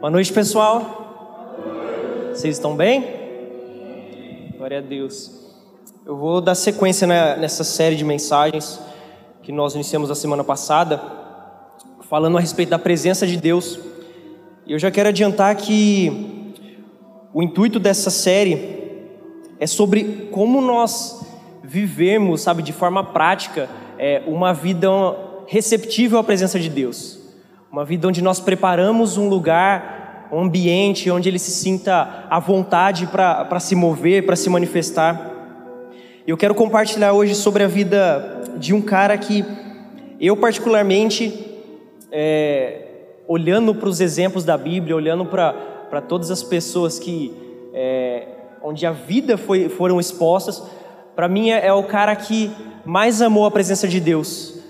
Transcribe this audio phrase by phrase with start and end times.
[0.00, 1.52] Boa noite, pessoal.
[2.32, 3.04] Vocês estão bem?
[4.56, 5.30] Glória a Deus.
[6.06, 8.80] Eu vou dar sequência nessa série de mensagens
[9.42, 10.98] que nós iniciamos a semana passada,
[12.08, 13.78] falando a respeito da presença de Deus.
[14.66, 16.54] E eu já quero adiantar que
[17.34, 19.04] o intuito dessa série
[19.58, 21.26] é sobre como nós
[21.62, 24.88] vivemos, sabe, de forma prática, é, uma vida
[25.46, 27.20] receptível à presença de Deus.
[27.70, 29.99] Uma vida onde nós preparamos um lugar,
[30.32, 35.30] um ambiente onde ele se sinta à vontade para se mover, para se manifestar.
[36.26, 39.44] Eu quero compartilhar hoje sobre a vida de um cara que
[40.20, 41.32] eu, particularmente,
[42.12, 42.82] é,
[43.26, 47.32] olhando para os exemplos da Bíblia, olhando para todas as pessoas que,
[47.72, 48.26] é,
[48.62, 50.62] onde a vida foi, foram expostas,
[51.16, 52.50] para mim é, é o cara que
[52.84, 54.60] mais amou a presença de Deus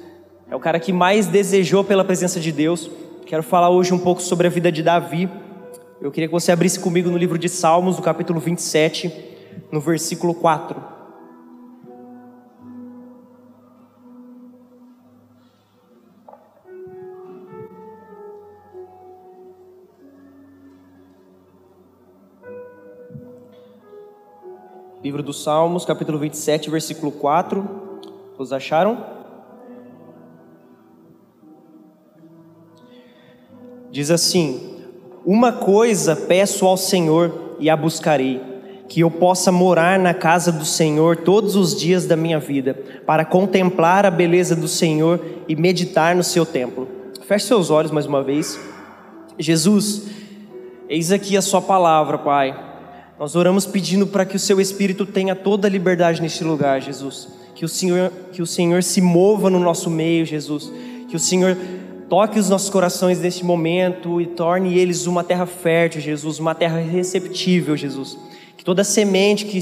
[0.51, 2.91] é o cara que mais desejou pela presença de Deus.
[3.25, 5.31] Quero falar hoje um pouco sobre a vida de Davi.
[6.01, 9.13] Eu queria que você abrisse comigo no livro de Salmos, no capítulo 27,
[9.71, 10.83] no versículo 4.
[25.05, 27.63] Livro dos Salmos, capítulo 27, versículo 4.
[28.39, 29.05] Todos acharam?
[33.91, 34.70] Diz assim:
[35.25, 38.41] Uma coisa peço ao Senhor e a buscarei,
[38.89, 42.75] que eu possa morar na casa do Senhor todos os dias da minha vida,
[43.07, 46.89] para contemplar a beleza do Senhor e meditar no seu templo.
[47.27, 48.59] Feche seus olhos mais uma vez.
[49.39, 50.09] Jesus,
[50.89, 52.59] eis aqui a Sua palavra, Pai.
[53.19, 57.29] Nós oramos pedindo para que o Seu Espírito tenha toda a liberdade neste lugar, Jesus.
[57.55, 60.73] Que o Senhor, que o Senhor se mova no nosso meio, Jesus.
[61.09, 61.57] Que o Senhor
[62.11, 66.81] Toque os nossos corações neste momento e torne eles uma terra fértil, Jesus, uma terra
[66.81, 68.19] receptível, Jesus.
[68.57, 69.61] Que toda semente que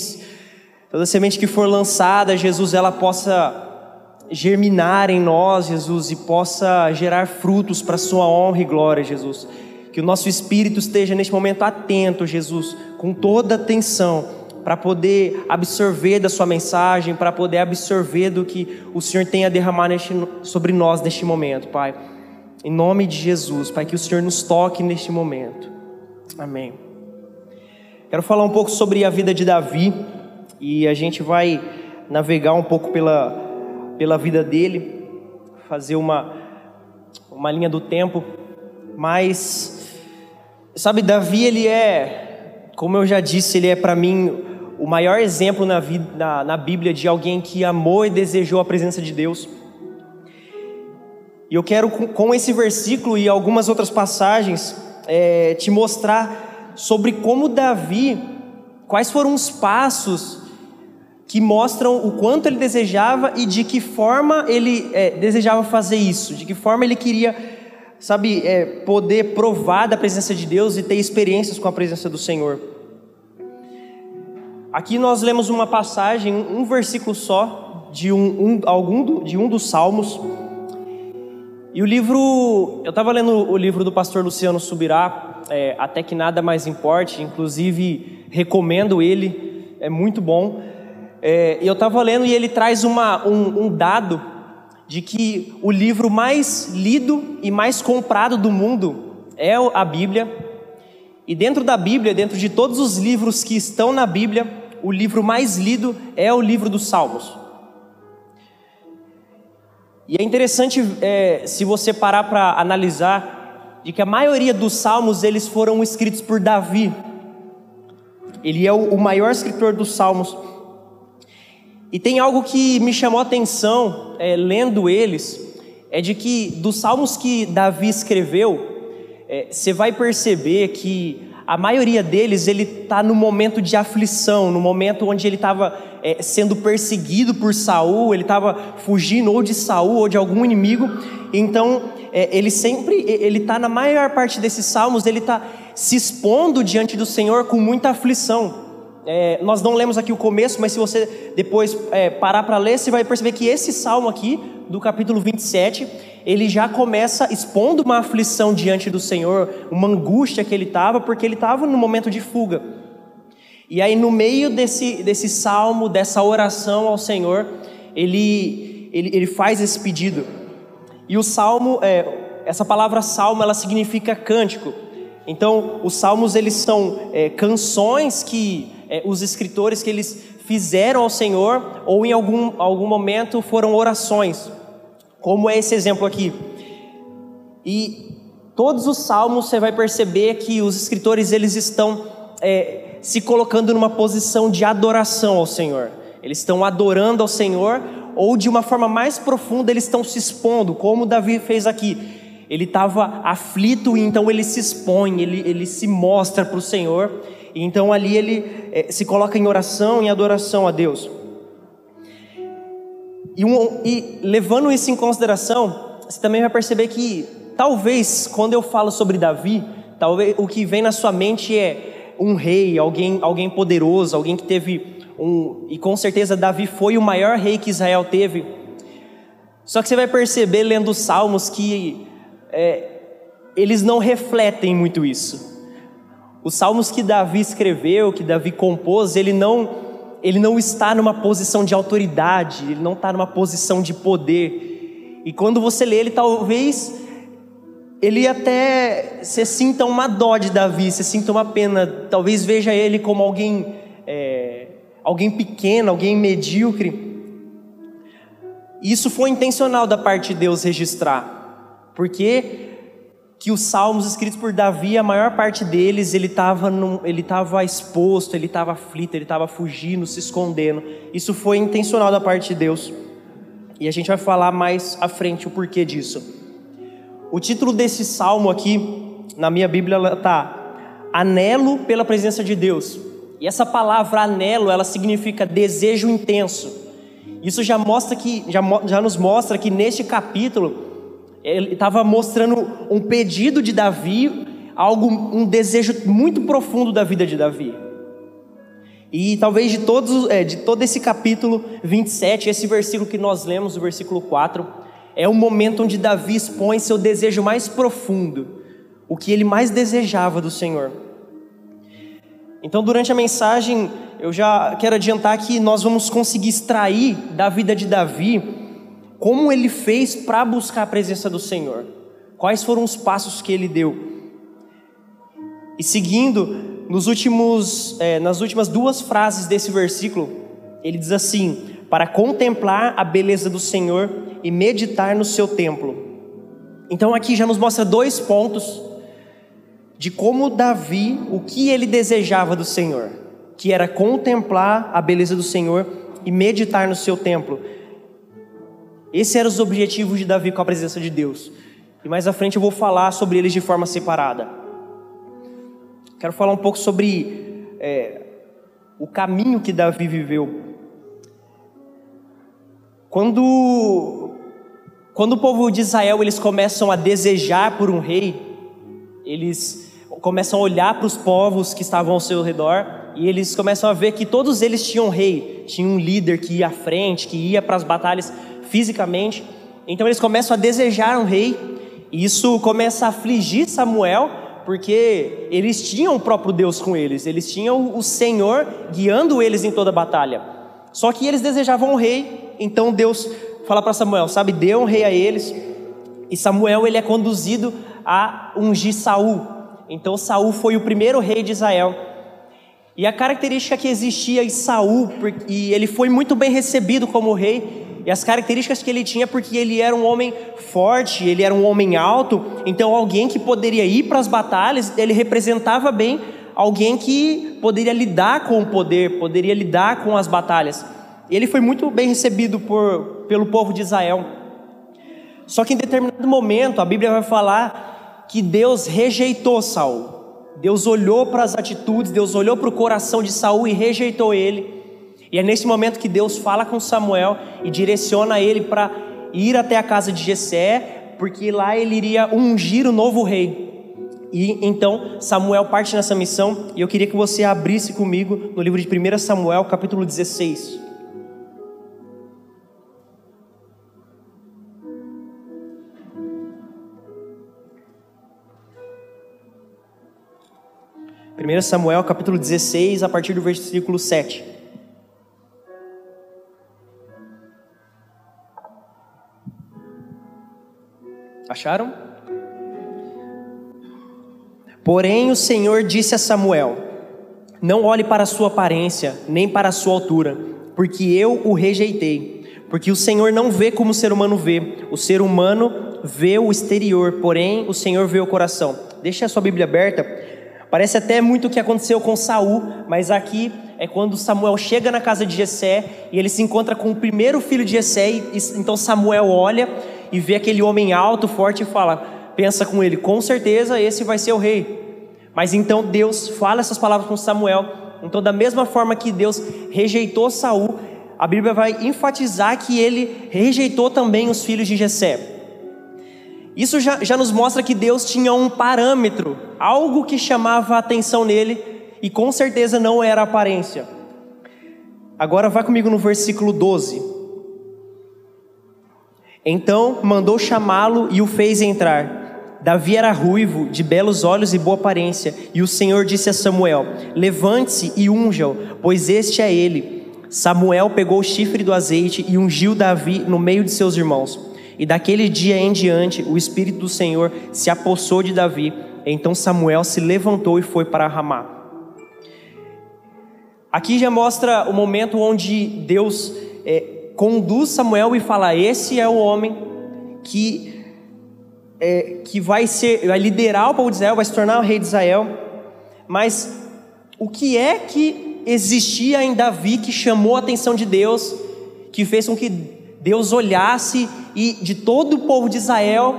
[0.91, 3.66] toda semente que for lançada, Jesus, ela possa
[4.31, 9.47] germinar em nós, Jesus, e possa gerar frutos para a sua honra e glória, Jesus.
[9.92, 14.26] Que o nosso espírito esteja neste momento atento, Jesus, com toda atenção,
[14.64, 19.50] para poder absorver da sua mensagem, para poder absorver do que o Senhor tem a
[19.50, 21.94] derramar neste, sobre nós neste momento, Pai.
[22.64, 25.70] Em nome de Jesus, Pai, que o Senhor nos toque neste momento.
[26.36, 26.72] Amém.
[28.10, 29.94] Quero falar um pouco sobre a vida de Davi
[30.60, 31.60] e a gente vai
[32.10, 33.30] navegar um pouco pela,
[33.96, 35.08] pela vida dele,
[35.69, 36.34] fazer uma,
[37.30, 38.24] uma linha do tempo,
[38.96, 39.94] mas,
[40.75, 44.42] sabe, Davi, ele é, como eu já disse, ele é para mim
[44.80, 48.64] o maior exemplo na, vida, na, na Bíblia de alguém que amou e desejou a
[48.64, 49.48] presença de Deus.
[51.50, 54.76] E eu quero, com esse versículo e algumas outras passagens,
[55.06, 58.20] é, te mostrar sobre como Davi,
[58.86, 60.42] quais foram os passos
[61.26, 66.34] que mostram o quanto ele desejava e de que forma ele é, desejava fazer isso,
[66.34, 67.34] de que forma ele queria,
[67.98, 72.19] sabe, é, poder provar da presença de Deus e ter experiências com a presença do
[72.19, 72.60] Senhor.
[74.70, 79.69] Aqui nós lemos uma passagem, um versículo só, de um, um, algum, de um dos
[79.69, 80.20] salmos,
[81.78, 86.12] e o livro, eu estava lendo o livro do pastor Luciano Subirá, é, Até que
[86.12, 90.61] Nada Mais Importe, inclusive recomendo ele, é muito bom.
[91.22, 94.21] É, eu estava lendo e ele traz uma, um, um dado
[94.88, 100.27] de que o livro mais lido e mais comprado do mundo é a Bíblia.
[101.28, 104.49] E dentro da Bíblia, dentro de todos os livros que estão na Bíblia,
[104.83, 107.33] o livro mais lido é o livro dos Salmos.
[110.08, 115.22] E é interessante é, se você parar para analisar de que a maioria dos salmos
[115.22, 116.91] eles foram escritos por Davi.
[118.42, 120.34] Ele é o, o maior escritor dos salmos.
[121.92, 125.46] E tem algo que me chamou a atenção é, lendo eles,
[125.90, 128.78] é de que dos salmos que Davi escreveu,
[129.28, 134.61] é, você vai perceber que a maioria deles ele está no momento de aflição, no
[134.61, 138.55] momento onde ele estava é, sendo perseguido por Saul, ele estava
[138.85, 140.87] fugindo ou de Saul ou de algum inimigo.
[141.33, 145.41] Então é, ele sempre, ele está na maior parte desses salmos, ele está
[145.75, 148.67] se expondo diante do Senhor com muita aflição.
[149.06, 152.79] É, nós não lemos aqui o começo, mas se você depois é, parar para ler,
[152.79, 155.89] você vai perceber que esse salmo aqui, do capítulo 27,
[156.28, 161.25] ele já começa expondo uma aflição diante do Senhor, uma angústia que ele estava, porque
[161.25, 162.60] ele estava no momento de fuga.
[163.70, 167.46] E aí, no meio desse, desse salmo, dessa oração ao Senhor,
[167.96, 170.26] ele, ele, ele faz esse pedido.
[171.08, 174.75] E o salmo, é, essa palavra salmo, ela significa cântico.
[175.26, 181.08] Então, os salmos eles são é, canções que é, os escritores que eles fizeram ao
[181.08, 184.50] Senhor ou em algum, algum momento foram orações,
[185.20, 186.32] como é esse exemplo aqui.
[187.65, 188.17] E
[188.55, 192.06] todos os salmos você vai perceber que os escritores eles estão
[192.41, 195.91] é, se colocando numa posição de adoração ao Senhor.
[196.23, 197.81] Eles estão adorando ao Senhor
[198.17, 201.97] ou de uma forma mais profunda eles estão se expondo, como Davi fez aqui.
[202.49, 207.23] Ele estava aflito então ele se expõe, ele, ele se mostra para o Senhor.
[207.55, 211.18] Então ali ele é, se coloca em oração, em adoração a Deus.
[213.38, 217.25] E, um, e levando isso em consideração, você também vai perceber que
[217.56, 219.62] talvez quando eu falo sobre Davi,
[219.96, 224.43] talvez o que vem na sua mente é um rei, alguém, alguém poderoso, alguém que
[224.43, 225.69] teve um.
[225.69, 228.44] E com certeza Davi foi o maior rei que Israel teve.
[229.64, 232.08] Só que você vai perceber lendo os Salmos que
[232.50, 232.88] é,
[233.55, 235.49] eles não refletem muito isso.
[236.43, 239.69] Os salmos que Davi escreveu, que Davi compôs, ele não,
[240.23, 245.23] ele não está numa posição de autoridade, ele não está numa posição de poder.
[245.25, 246.94] E quando você lê ele, talvez
[248.00, 252.99] ele até se sinta uma dó de Davi, se sinta uma pena, talvez veja ele
[252.99, 253.75] como alguém,
[254.06, 254.69] é,
[255.03, 257.06] alguém pequeno, alguém medíocre.
[258.82, 261.91] Isso foi intencional da parte de Deus registrar.
[261.94, 262.68] Porque
[263.38, 266.73] que os salmos escritos por Davi, a maior parte deles, ele estava
[267.05, 267.25] ele
[267.64, 270.82] exposto, ele estava aflito, ele estava fugindo, se escondendo.
[271.14, 272.93] Isso foi intencional da parte de Deus.
[273.79, 276.37] E a gente vai falar mais à frente o porquê disso.
[277.31, 280.58] O título desse salmo aqui, na minha Bíblia, está
[281.12, 282.99] Anelo pela presença de Deus.
[283.40, 286.88] E essa palavra anelo, ela significa desejo intenso.
[287.40, 290.88] Isso já mostra que já, já nos mostra que neste capítulo
[291.56, 297.37] ele estava mostrando um pedido de Davi, algo, um desejo muito profundo da vida de
[297.37, 297.75] Davi.
[299.11, 303.77] E talvez de, todos, é, de todo esse capítulo 27, esse versículo que nós lemos,
[303.77, 304.67] o versículo 4,
[305.17, 308.62] é o momento onde Davi expõe seu desejo mais profundo,
[309.09, 310.93] o que ele mais desejava do Senhor.
[312.62, 313.91] Então, durante a mensagem,
[314.21, 318.68] eu já quero adiantar que nós vamos conseguir extrair da vida de Davi
[319.19, 321.85] como ele fez para buscar a presença do Senhor?
[322.37, 323.97] Quais foram os passos que ele deu?
[325.79, 326.47] E seguindo,
[326.88, 330.31] nos últimos, é, nas últimas duas frases desse versículo,
[330.82, 334.11] ele diz assim: para contemplar a beleza do Senhor
[334.43, 336.06] e meditar no seu templo.
[336.91, 338.82] Então aqui já nos mostra dois pontos
[339.99, 343.11] de como Davi, o que ele desejava do Senhor,
[343.56, 345.87] que era contemplar a beleza do Senhor
[346.25, 347.61] e meditar no seu templo.
[349.12, 351.50] Esses eram os objetivos de Davi com a presença de Deus.
[352.05, 354.49] E mais à frente eu vou falar sobre eles de forma separada.
[356.20, 358.22] Quero falar um pouco sobre é,
[358.99, 360.76] o caminho que Davi viveu.
[363.08, 364.32] Quando,
[365.14, 368.34] quando o povo de Israel eles começam a desejar por um rei,
[369.25, 372.84] eles começam a olhar para os povos que estavam ao seu redor
[373.14, 376.54] e eles começam a ver que todos eles tinham um rei, tinham um líder que
[376.54, 378.32] ia à frente, que ia para as batalhas
[378.70, 379.44] fisicamente.
[379.87, 381.57] Então eles começam a desejar um rei,
[382.12, 384.31] e isso começa a afligir Samuel,
[384.64, 389.71] porque eles tinham o próprio Deus com eles, eles tinham o Senhor guiando eles em
[389.71, 390.42] toda a batalha.
[390.92, 393.31] Só que eles desejavam um rei, então Deus
[393.66, 395.54] fala para Samuel, sabe, dê um rei a eles.
[396.31, 397.73] E Samuel ele é conduzido
[398.04, 399.40] a ungir Saul.
[399.88, 401.95] Então Saul foi o primeiro rei de Israel.
[402.97, 405.09] E a característica que existia em Saul,
[405.47, 409.55] e ele foi muito bem recebido como rei, e as características que ele tinha, porque
[409.55, 414.05] ele era um homem forte, ele era um homem alto, então alguém que poderia ir
[414.05, 416.19] para as batalhas, ele representava bem
[416.55, 420.87] alguém que poderia lidar com o poder, poderia lidar com as batalhas.
[421.31, 424.25] Ele foi muito bem recebido por, pelo povo de Israel.
[425.47, 430.09] Só que em determinado momento, a Bíblia vai falar que Deus rejeitou Saul.
[430.57, 434.77] Deus olhou para as atitudes, Deus olhou para o coração de Saul e rejeitou ele.
[435.30, 438.90] E é nesse momento que Deus fala com Samuel e direciona ele para
[439.32, 443.68] ir até a casa de Jessé, porque lá ele iria ungir o novo rei.
[444.32, 448.80] E então Samuel parte nessa missão, e eu queria que você abrisse comigo no livro
[448.80, 450.80] de 1 Samuel, capítulo 16.
[461.37, 464.58] Primeiro Samuel capítulo 16, a partir do versículo 7.
[471.49, 471.95] Acharam?
[474.85, 476.76] Porém, o Senhor disse a Samuel:
[477.62, 480.37] Não olhe para a sua aparência, nem para a sua altura,
[480.76, 482.38] porque eu o rejeitei.
[482.69, 484.61] Porque o Senhor não vê como o ser humano vê.
[484.90, 488.78] O ser humano vê o exterior, porém o Senhor vê o coração.
[489.02, 490.05] Deixa a sua Bíblia aberta.
[490.71, 495.00] Parece até muito o que aconteceu com Saul, mas aqui é quando Samuel chega na
[495.00, 498.76] casa de Jessé e ele se encontra com o primeiro filho de Jessé, e então
[498.76, 499.67] Samuel olha
[500.11, 504.19] e vê aquele homem alto, forte e fala: pensa com ele, com certeza esse vai
[504.19, 504.79] ser o rei.
[505.35, 507.65] Mas então Deus fala essas palavras com Samuel.
[508.03, 510.79] Então, da mesma forma que Deus rejeitou Saul,
[511.19, 515.19] a Bíblia vai enfatizar que ele rejeitou também os filhos de Jessé.
[516.57, 521.25] Isso já, já nos mostra que Deus tinha um parâmetro, algo que chamava a atenção
[521.25, 521.61] nele,
[522.00, 523.87] e com certeza não era aparência.
[525.19, 527.17] Agora vai comigo no versículo 12.
[529.50, 532.59] Então mandou chamá-lo e o fez entrar.
[532.61, 536.85] Davi era ruivo, de belos olhos e boa aparência, e o Senhor disse a Samuel:
[537.14, 540.07] Levante-se e unja-o, pois este é ele.
[540.28, 544.38] Samuel pegou o chifre do azeite e ungiu Davi no meio de seus irmãos.
[544.78, 548.71] E daquele dia em diante, o Espírito do Senhor se apossou de Davi.
[549.07, 551.47] Então Samuel se levantou e foi para Ramá.
[553.73, 556.35] Aqui já mostra o momento onde Deus
[556.67, 559.56] é, conduz Samuel e fala: Esse é o homem
[560.22, 560.84] que,
[561.80, 564.78] é, que vai, ser, vai liderar o povo de Israel, vai se tornar o rei
[564.78, 565.26] de Israel.
[566.06, 566.68] Mas
[567.18, 571.34] o que é que existia em Davi que chamou a atenção de Deus,
[571.90, 576.14] que fez com que Deus olhasse e de todo o povo de Israel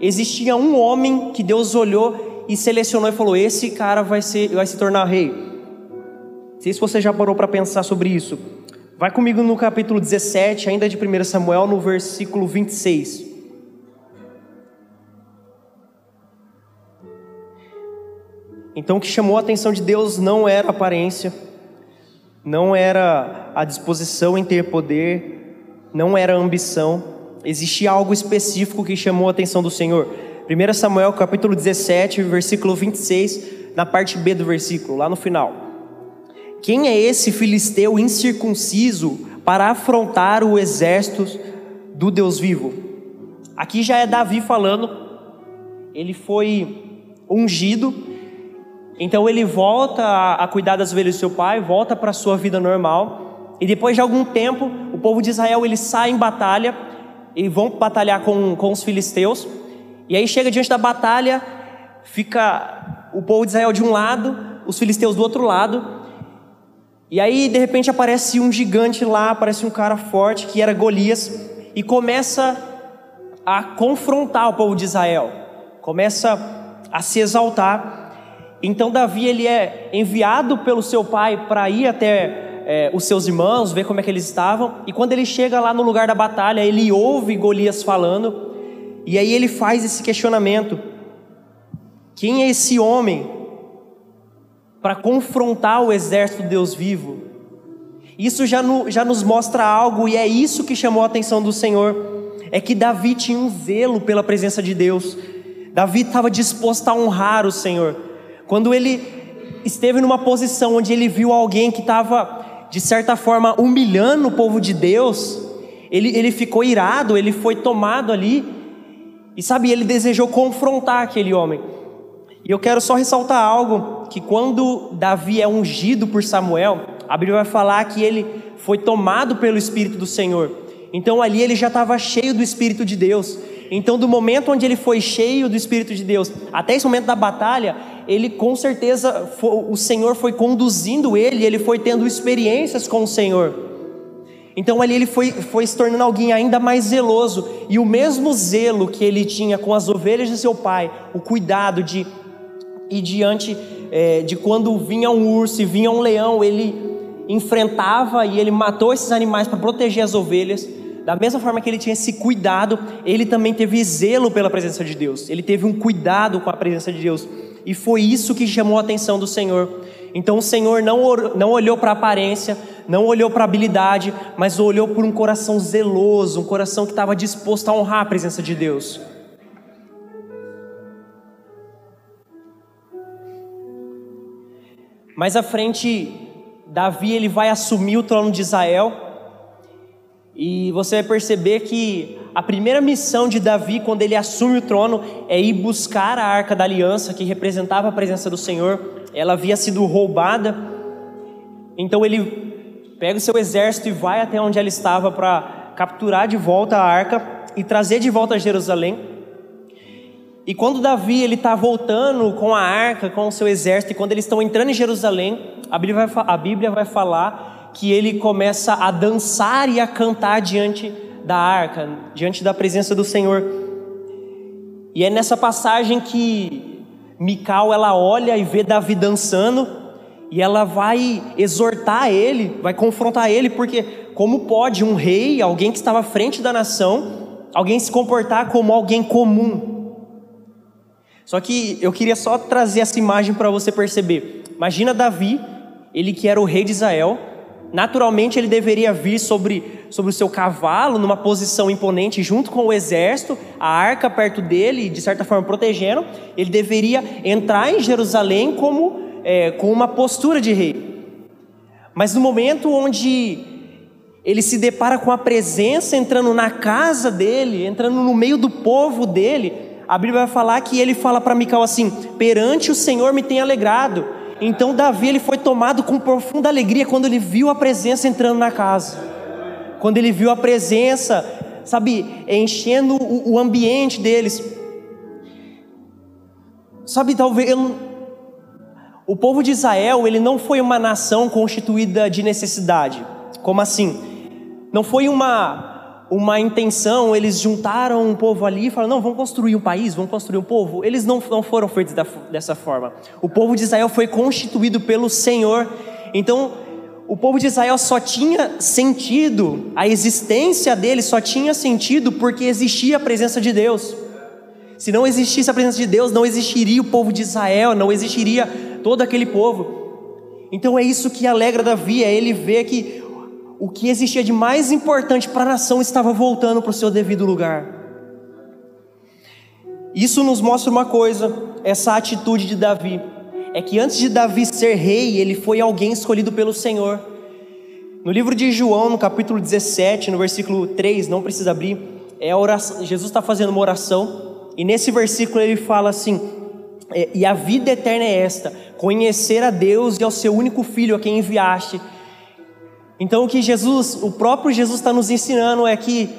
[0.00, 4.66] existia um homem que Deus olhou e selecionou e falou: esse cara vai ser, vai
[4.66, 5.28] se tornar rei.
[5.28, 8.57] Não sei se você já parou para pensar sobre isso.
[8.98, 13.24] Vai comigo no capítulo 17, ainda de 1 Samuel, no versículo 26.
[18.74, 21.32] Então, o que chamou a atenção de Deus não era a aparência,
[22.44, 27.04] não era a disposição em ter poder, não era a ambição,
[27.44, 30.08] existia algo específico que chamou a atenção do Senhor.
[30.50, 35.67] 1 Samuel capítulo 17, versículo 26, na parte B do versículo, lá no final.
[36.62, 41.26] Quem é esse filisteu incircunciso para afrontar o exército
[41.94, 42.72] do Deus vivo?
[43.56, 44.90] Aqui já é Davi falando,
[45.94, 48.08] ele foi ungido
[48.98, 52.58] então ele volta a, cuidar das ovelhas do seu pai, volta para a sua vida
[52.58, 53.56] normal.
[53.60, 56.76] E depois de algum tempo, o povo de Israel ele sai em batalha
[57.34, 59.46] e vão batalhar com, com os filisteus.
[60.08, 61.40] E aí chega diante da batalha,
[62.02, 64.36] fica o povo de Israel de um lado,
[64.66, 65.97] os filisteus do outro lado.
[67.10, 71.50] E aí de repente aparece um gigante lá, aparece um cara forte que era Golias
[71.74, 72.56] e começa
[73.44, 75.30] a confrontar o povo de Israel.
[75.80, 78.08] Começa a se exaltar
[78.62, 83.72] então Davi ele é enviado pelo seu pai para ir até é, os seus irmãos,
[83.72, 84.76] ver como é que eles estavam.
[84.86, 88.52] E quando ele chega lá no lugar da batalha, ele ouve Golias falando.
[89.06, 90.78] E aí ele faz esse questionamento:
[92.16, 93.30] quem é esse homem
[94.80, 97.18] para confrontar o exército de Deus vivo?
[98.18, 101.52] Isso já, no, já nos mostra algo, e é isso que chamou a atenção do
[101.52, 101.94] Senhor:
[102.50, 105.16] é que Davi tinha um zelo pela presença de Deus.
[105.72, 107.94] Davi estava disposto a honrar o Senhor.
[108.46, 109.00] Quando ele
[109.64, 114.60] esteve numa posição onde ele viu alguém que estava, de certa forma, humilhando o povo
[114.60, 115.40] de Deus,
[115.90, 118.44] ele, ele ficou irado, ele foi tomado ali,
[119.36, 121.60] e sabe, ele desejou confrontar aquele homem.
[122.44, 127.36] E eu quero só ressaltar algo: que quando Davi é ungido por Samuel, a Bíblia
[127.36, 128.26] vai falar que ele
[128.58, 130.50] foi tomado pelo Espírito do Senhor.
[130.92, 133.38] Então ali ele já estava cheio do Espírito de Deus.
[133.70, 137.14] Então, do momento onde ele foi cheio do Espírito de Deus até esse momento da
[137.14, 143.02] batalha, ele com certeza, foi, o Senhor foi conduzindo ele, ele foi tendo experiências com
[143.02, 143.54] o Senhor.
[144.56, 148.88] Então ali ele foi, foi se tornando alguém ainda mais zeloso, e o mesmo zelo
[148.88, 152.06] que ele tinha com as ovelhas de seu pai, o cuidado de
[152.90, 153.56] ir diante
[153.90, 156.74] é, de quando vinha um urso e vinha um leão, ele
[157.28, 160.68] enfrentava e ele matou esses animais para proteger as ovelhas.
[161.04, 164.94] Da mesma forma que ele tinha esse cuidado, ele também teve zelo pela presença de
[164.94, 165.30] Deus.
[165.30, 167.26] Ele teve um cuidado com a presença de Deus.
[167.64, 169.84] E foi isso que chamou a atenção do Senhor.
[170.14, 172.56] Então o Senhor não, não olhou para a aparência,
[172.88, 177.14] não olhou para a habilidade, mas olhou por um coração zeloso, um coração que estava
[177.14, 179.00] disposto a honrar a presença de Deus.
[185.18, 186.14] Mais à frente,
[186.64, 188.92] Davi ele vai assumir o trono de Israel
[190.32, 195.02] e você vai perceber que a primeira missão de Davi, quando ele assume o trono,
[195.28, 199.02] é ir buscar a arca da aliança, que representava a presença do Senhor.
[199.12, 200.56] Ela havia sido roubada,
[201.76, 206.36] então ele pega o seu exército e vai até onde ela estava para capturar de
[206.36, 209.17] volta a arca e trazer de volta a Jerusalém.
[210.48, 214.12] E quando Davi ele está voltando com a arca, com o seu exército, e quando
[214.12, 215.38] eles estão entrando em Jerusalém,
[215.70, 220.40] a Bíblia, vai, a Bíblia vai falar que ele começa a dançar e a cantar
[220.40, 220.90] diante
[221.22, 223.44] da arca, diante da presença do Senhor.
[224.94, 226.82] E é nessa passagem que
[227.20, 229.68] Mical ela olha e vê Davi dançando
[230.30, 233.82] e ela vai exortar ele, vai confrontar ele, porque
[234.14, 238.72] como pode um rei, alguém que estava à frente da nação, alguém se comportar como
[238.72, 239.77] alguém comum?
[241.28, 244.44] Só que eu queria só trazer essa imagem para você perceber.
[244.56, 245.38] Imagina Davi,
[245.92, 247.18] ele que era o rei de Israel,
[247.70, 252.72] naturalmente ele deveria vir sobre, sobre o seu cavalo, numa posição imponente, junto com o
[252.72, 256.02] exército, a arca perto dele, de certa forma protegendo.
[256.34, 261.04] Ele deveria entrar em Jerusalém como é, com uma postura de rei.
[261.94, 263.44] Mas no momento onde
[264.24, 269.04] ele se depara com a presença entrando na casa dele, entrando no meio do povo
[269.04, 273.22] dele, a Bíblia vai falar que ele fala para Mical assim: perante o Senhor me
[273.22, 274.04] tem alegrado.
[274.40, 278.50] Então Davi ele foi tomado com profunda alegria quando ele viu a presença entrando na
[278.50, 278.98] casa.
[279.80, 281.24] Quando ele viu a presença,
[281.64, 284.42] sabe, enchendo o, o ambiente deles.
[286.84, 287.74] Sabe, talvez eu,
[289.06, 293.04] o povo de Israel, ele não foi uma nação constituída de necessidade.
[293.42, 294.68] Como assim?
[294.72, 295.77] Não foi uma
[296.10, 300.10] uma intenção, eles juntaram um povo ali e falaram: não, vamos construir um país, vamos
[300.10, 300.84] construir um povo.
[300.84, 302.92] Eles não, não foram feitos da, dessa forma.
[303.20, 305.68] O povo de Israel foi constituído pelo Senhor.
[306.14, 306.52] Então,
[307.06, 312.96] o povo de Israel só tinha sentido, a existência dele só tinha sentido porque existia
[312.96, 313.94] a presença de Deus.
[314.76, 318.46] Se não existisse a presença de Deus, não existiria o povo de Israel, não existiria
[318.82, 320.46] todo aquele povo.
[320.52, 323.02] Então é isso que alegra Davi, é ele ver que
[323.58, 327.26] o que existia de mais importante para a nação estava voltando para o seu devido
[327.26, 327.76] lugar.
[329.94, 333.00] Isso nos mostra uma coisa, essa atitude de Davi,
[333.52, 337.00] é que antes de Davi ser rei, ele foi alguém escolhido pelo Senhor.
[338.04, 341.78] No livro de João, no capítulo 17, no versículo 3, não precisa abrir,
[342.20, 346.20] é oração, Jesus está fazendo uma oração, e nesse versículo ele fala assim:
[346.92, 350.94] é, E a vida eterna é esta, conhecer a Deus e ao seu único filho,
[350.94, 351.80] a quem enviaste
[353.00, 356.10] então o que Jesus, o próprio Jesus está nos ensinando é que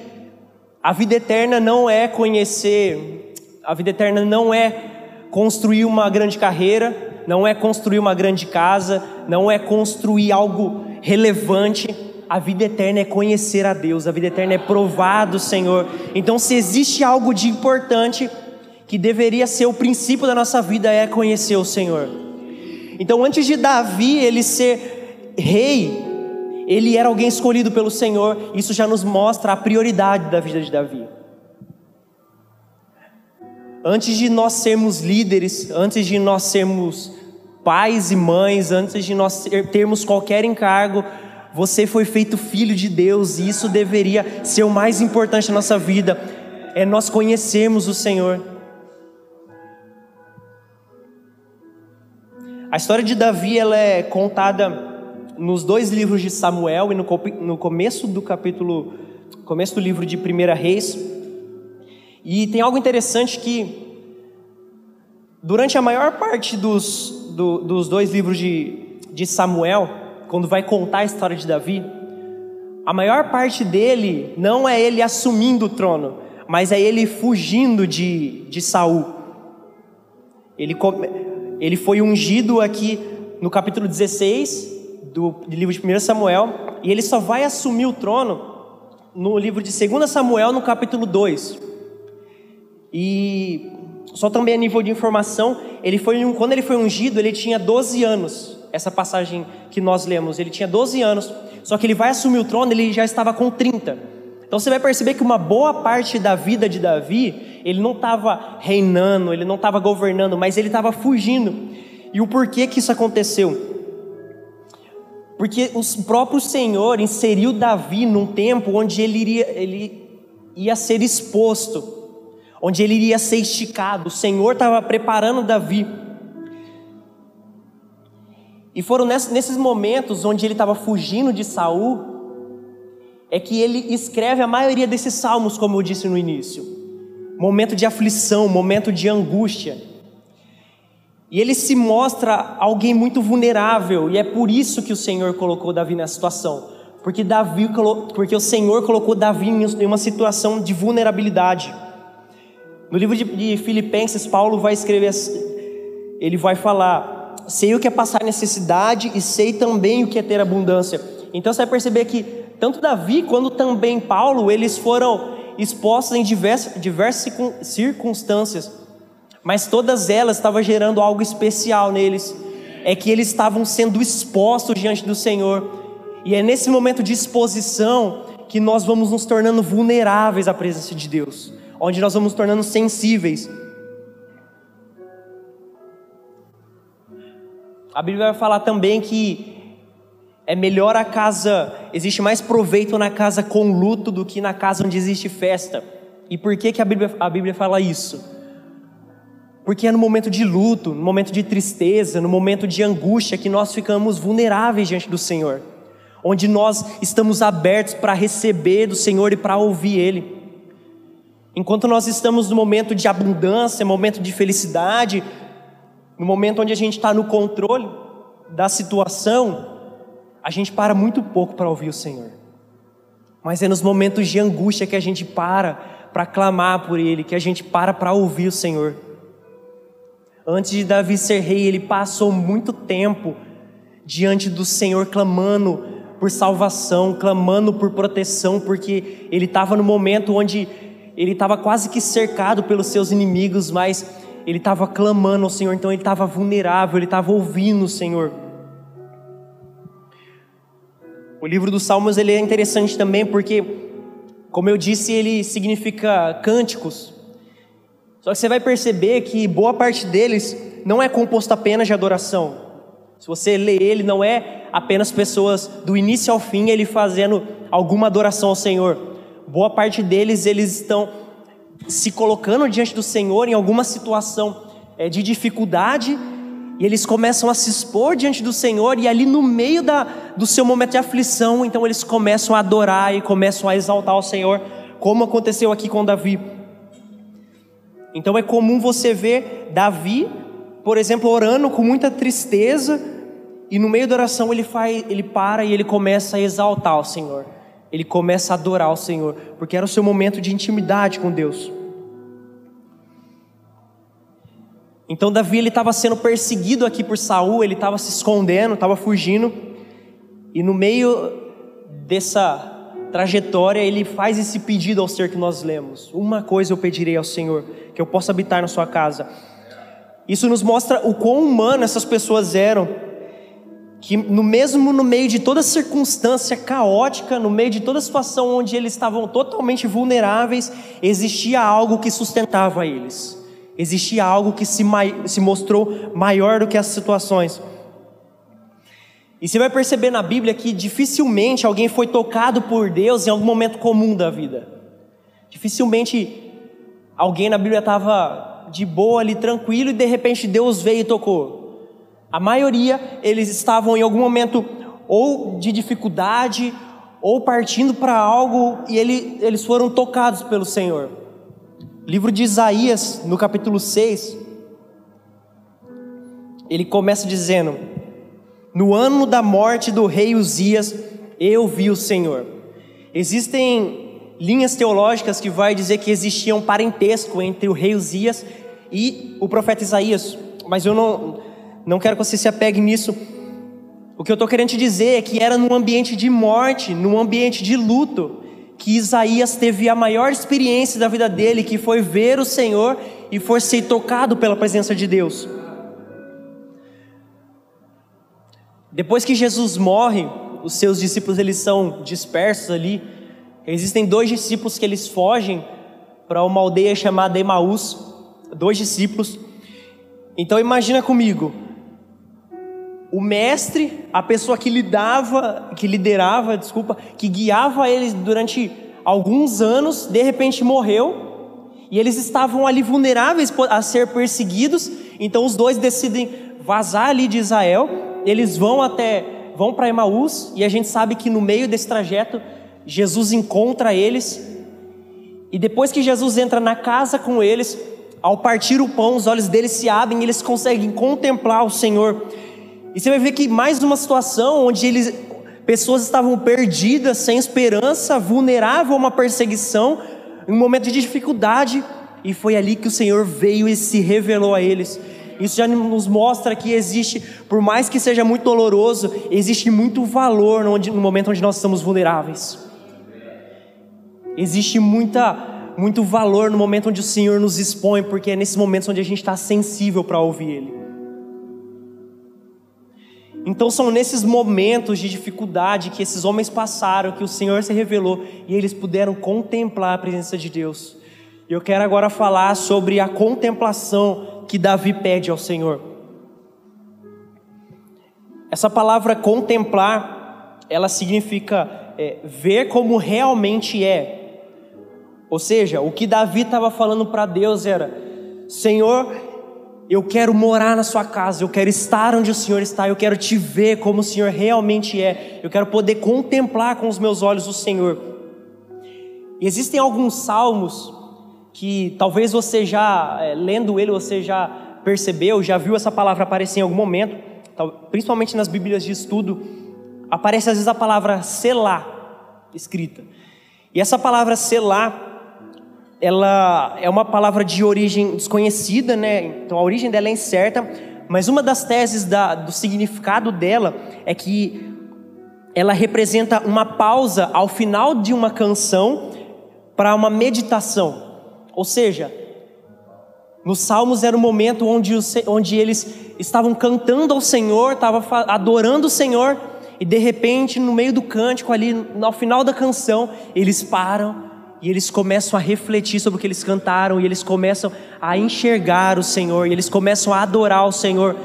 [0.82, 4.74] a vida eterna não é conhecer, a vida eterna não é
[5.30, 11.94] construir uma grande carreira, não é construir uma grande casa, não é construir algo relevante.
[12.30, 15.86] A vida eterna é conhecer a Deus, a vida eterna é provar do Senhor.
[16.16, 18.30] Então, se existe algo de importante
[18.88, 22.08] que deveria ser o princípio da nossa vida, é conhecer o Senhor.
[23.00, 26.09] Então, antes de Davi ele ser rei,
[26.70, 30.72] ele era alguém escolhido pelo Senhor, isso já nos mostra a prioridade da vida de
[30.72, 31.04] Davi.
[33.84, 37.12] Antes de nós sermos líderes, antes de nós sermos
[37.64, 41.04] pais e mães, antes de nós termos qualquer encargo,
[41.56, 45.76] você foi feito filho de Deus e isso deveria ser o mais importante na nossa
[45.76, 46.22] vida,
[46.76, 48.46] é nós conhecermos o Senhor.
[52.72, 54.89] A história de Davi ela é contada
[55.40, 57.06] nos dois livros de Samuel e no,
[57.42, 58.94] no começo do capítulo,
[59.46, 60.22] começo do livro de 1
[60.54, 61.00] Reis.
[62.24, 63.98] E tem algo interessante que,
[65.42, 69.90] durante a maior parte dos, do, dos dois livros de, de Samuel,
[70.28, 71.84] quando vai contar a história de Davi,
[72.86, 78.42] a maior parte dele não é ele assumindo o trono, mas é ele fugindo de,
[78.50, 79.06] de Saul.
[80.58, 80.76] Ele,
[81.62, 83.00] ele foi ungido aqui
[83.42, 88.58] no capítulo 16, do, livro de 1 Samuel, e ele só vai assumir o trono
[89.16, 91.60] no livro de 2 Samuel, no capítulo 2.
[92.94, 93.72] E
[94.14, 98.04] só também a nível de informação, ele foi quando ele foi ungido, ele tinha 12
[98.04, 98.58] anos.
[98.72, 101.34] Essa passagem que nós lemos, ele tinha 12 anos,
[101.64, 103.98] só que ele vai assumir o trono, ele já estava com 30.
[104.46, 108.58] Então você vai perceber que uma boa parte da vida de Davi, ele não estava
[108.60, 111.70] reinando, ele não estava governando, mas ele estava fugindo.
[112.12, 113.69] E o porquê que isso aconteceu?
[115.40, 120.10] Porque o próprio Senhor inseriu Davi num tempo onde ele iria, ele
[120.54, 122.10] ia ser exposto,
[122.62, 124.10] onde ele iria ser esticado.
[124.10, 125.88] O Senhor estava preparando Davi.
[128.76, 132.00] E foram nesses momentos onde ele estava fugindo de Saul,
[133.32, 136.66] é que ele escreve a maioria desses salmos, como eu disse no início.
[137.38, 139.89] Momento de aflição, momento de angústia.
[141.32, 145.72] E ele se mostra alguém muito vulnerável, e é por isso que o Senhor colocou
[145.72, 146.70] Davi nessa situação.
[147.04, 147.70] Porque, Davi,
[148.16, 151.74] porque o Senhor colocou Davi em uma situação de vulnerabilidade.
[152.92, 155.12] No livro de Filipenses, Paulo vai escrever,
[156.20, 160.24] ele vai falar: sei o que é passar necessidade e sei também o que é
[160.24, 161.00] ter abundância.
[161.34, 162.24] Então você vai perceber que
[162.60, 168.72] tanto Davi quanto também Paulo, eles foram expostos em diversas, diversas circunstâncias,
[169.50, 172.36] mas todas elas estavam gerando algo especial neles.
[172.84, 175.72] É que eles estavam sendo expostos diante do Senhor.
[176.24, 181.10] E é nesse momento de exposição que nós vamos nos tornando vulneráveis à presença de
[181.10, 183.50] Deus, onde nós vamos nos tornando sensíveis.
[187.92, 189.80] A Bíblia vai falar também que
[190.46, 194.86] é melhor a casa, existe mais proveito na casa com luto do que na casa
[194.86, 195.84] onde existe festa.
[196.30, 198.38] E por que, que a, Bíblia, a Bíblia fala isso?
[199.70, 203.48] Porque é no momento de luto, no momento de tristeza, no momento de angústia que
[203.48, 205.62] nós ficamos vulneráveis diante do Senhor,
[206.24, 210.42] onde nós estamos abertos para receber do Senhor e para ouvir Ele.
[211.56, 215.24] Enquanto nós estamos no momento de abundância, momento de felicidade,
[216.18, 217.88] no momento onde a gente está no controle
[218.50, 219.78] da situação,
[220.42, 222.32] a gente para muito pouco para ouvir o Senhor.
[223.44, 227.36] Mas é nos momentos de angústia que a gente para para clamar por Ele, que
[227.36, 229.09] a gente para para ouvir o Senhor.
[230.52, 233.36] Antes de Davi ser rei, ele passou muito tempo
[234.04, 235.86] diante do Senhor clamando
[236.20, 240.68] por salvação, clamando por proteção, porque ele estava no momento onde
[241.16, 244.04] ele estava quase que cercado pelos seus inimigos, mas
[244.44, 248.32] ele estava clamando ao Senhor, então ele estava vulnerável, ele estava ouvindo o Senhor.
[251.40, 253.64] O livro dos Salmos ele é interessante também porque,
[254.50, 257.19] como eu disse, ele significa cânticos.
[258.30, 262.58] Que você vai perceber que boa parte deles não é composto apenas de adoração.
[263.20, 268.06] Se você lê ele, não é apenas pessoas do início ao fim ele fazendo alguma
[268.06, 268.98] adoração ao Senhor.
[269.48, 271.10] Boa parte deles eles estão
[271.88, 274.62] se colocando diante do Senhor em alguma situação
[274.96, 276.16] é, de dificuldade
[276.80, 280.46] e eles começam a se expor diante do Senhor, e ali no meio da, do
[280.48, 284.62] seu momento de aflição, então eles começam a adorar e começam a exaltar o Senhor,
[285.00, 286.59] como aconteceu aqui com Davi.
[288.14, 290.28] Então é comum você ver Davi,
[290.84, 293.00] por exemplo, orando com muita tristeza,
[293.70, 297.04] e no meio da oração ele, faz, ele para e ele começa a exaltar o
[297.04, 297.46] Senhor,
[297.92, 301.72] ele começa a adorar o Senhor, porque era o seu momento de intimidade com Deus.
[305.08, 309.52] Então Davi ele estava sendo perseguido aqui por Saul, ele estava se escondendo, estava fugindo.
[310.54, 311.32] E no meio
[312.08, 312.69] dessa
[313.12, 317.24] trajetória, ele faz esse pedido ao ser que nós lemos: Uma coisa eu pedirei ao
[317.24, 319.28] Senhor, que eu possa habitar na sua casa.
[320.28, 322.88] Isso nos mostra o quão humano essas pessoas eram,
[324.00, 328.76] que no mesmo no meio de toda circunstância caótica, no meio de toda situação onde
[328.76, 333.40] eles estavam totalmente vulneráveis, existia algo que sustentava eles
[333.80, 334.84] existia algo que se,
[335.26, 337.62] se mostrou maior do que as situações.
[339.42, 343.46] E você vai perceber na Bíblia que dificilmente alguém foi tocado por Deus em algum
[343.46, 344.68] momento comum da vida.
[345.50, 346.52] Dificilmente
[347.16, 351.88] alguém na Bíblia estava de boa ali, tranquilo, e de repente Deus veio e tocou.
[352.32, 354.64] A maioria, eles estavam em algum momento
[355.08, 356.74] ou de dificuldade,
[357.22, 361.10] ou partindo para algo, e ele, eles foram tocados pelo Senhor.
[362.06, 364.38] Livro de Isaías, no capítulo 6,
[366.70, 367.78] ele começa dizendo:
[368.74, 370.94] No ano da morte do rei Uzias,
[371.40, 372.46] eu vi o Senhor.
[373.14, 378.46] Existem linhas teológicas que vai dizer que existia um parentesco entre o rei Uzias
[378.92, 381.40] e o profeta Isaías, mas eu não,
[381.84, 383.16] não quero que você se apegue nisso.
[384.16, 387.18] O que eu estou querendo te dizer é que era num ambiente de morte, num
[387.18, 388.38] ambiente de luto,
[388.78, 392.98] que Isaías teve a maior experiência da vida dele, que foi ver o Senhor
[393.32, 395.59] e foi ser tocado pela presença de Deus.
[398.92, 400.28] Depois que Jesus morre,
[400.64, 403.02] os seus discípulos eles são dispersos ali.
[403.66, 405.64] Existem dois discípulos que eles fogem
[406.28, 407.98] para uma aldeia chamada Emaús,
[408.56, 409.40] dois discípulos.
[410.38, 411.54] Então imagina comigo,
[413.12, 418.72] o mestre, a pessoa que lidava, que liderava, desculpa, que guiava eles durante
[419.04, 425.56] alguns anos, de repente morreu, e eles estavam ali vulneráveis a ser perseguidos, então os
[425.56, 426.30] dois decidem
[426.62, 431.30] vazar ali de Israel, eles vão até vão para Emaús, e a gente sabe que
[431.30, 432.42] no meio desse trajeto
[432.86, 434.42] Jesus encontra eles,
[435.52, 437.78] e depois que Jesus entra na casa com eles,
[438.22, 442.28] ao partir o pão, os olhos deles se abrem e eles conseguem contemplar o Senhor.
[442.94, 445.14] E você vai ver que mais uma situação onde eles,
[445.66, 450.00] pessoas estavam perdidas, sem esperança, vulnerável a uma perseguição,
[450.48, 451.84] em um momento de dificuldade,
[452.24, 455.00] e foi ali que o Senhor veio e se revelou a eles.
[455.40, 460.64] Isso já nos mostra que existe, por mais que seja muito doloroso, existe muito valor
[460.64, 462.60] no, momento onde nós estamos vulneráveis.
[464.36, 468.90] Existe muita, muito valor no momento onde o Senhor nos expõe, porque é nesses momentos
[468.90, 470.80] onde a gente está sensível para ouvir Ele.
[473.46, 478.26] Então são nesses momentos de dificuldade que esses homens passaram, que o Senhor se revelou
[478.48, 480.99] e eles puderam contemplar a presença de Deus.
[481.50, 485.82] Eu quero agora falar sobre a contemplação que Davi pede ao Senhor.
[488.52, 494.44] Essa palavra contemplar, ela significa é, ver como realmente é.
[495.28, 497.92] Ou seja, o que Davi estava falando para Deus era:
[498.48, 499.12] Senhor,
[499.90, 503.18] eu quero morar na sua casa, eu quero estar onde o Senhor está, eu quero
[503.18, 507.48] te ver como o Senhor realmente é, eu quero poder contemplar com os meus olhos
[507.48, 507.98] o Senhor.
[509.42, 510.99] E existem alguns salmos
[511.54, 514.48] que talvez você já, é, lendo ele, você já
[514.84, 517.18] percebeu, já viu essa palavra aparecer em algum momento,
[517.92, 519.42] principalmente nas Bíblias de estudo,
[520.10, 521.86] aparece às vezes a palavra selar
[522.54, 523.04] escrita.
[523.74, 525.08] E essa palavra selar,
[526.02, 529.44] ela é uma palavra de origem desconhecida, né?
[529.46, 530.68] Então a origem dela é incerta,
[531.08, 534.70] mas uma das teses da, do significado dela é que
[535.54, 539.12] ela representa uma pausa ao final de uma canção
[539.76, 541.09] para uma meditação.
[541.56, 542.14] Ou seja,
[543.46, 544.94] nos Salmos era o momento onde,
[545.26, 549.40] onde eles estavam cantando ao Senhor, estavam adorando o Senhor,
[549.80, 554.30] e de repente, no meio do cântico, ali, no final da canção, eles param
[554.62, 559.00] e eles começam a refletir sobre o que eles cantaram, e eles começam a enxergar
[559.00, 561.16] o Senhor, e eles começam a adorar o Senhor.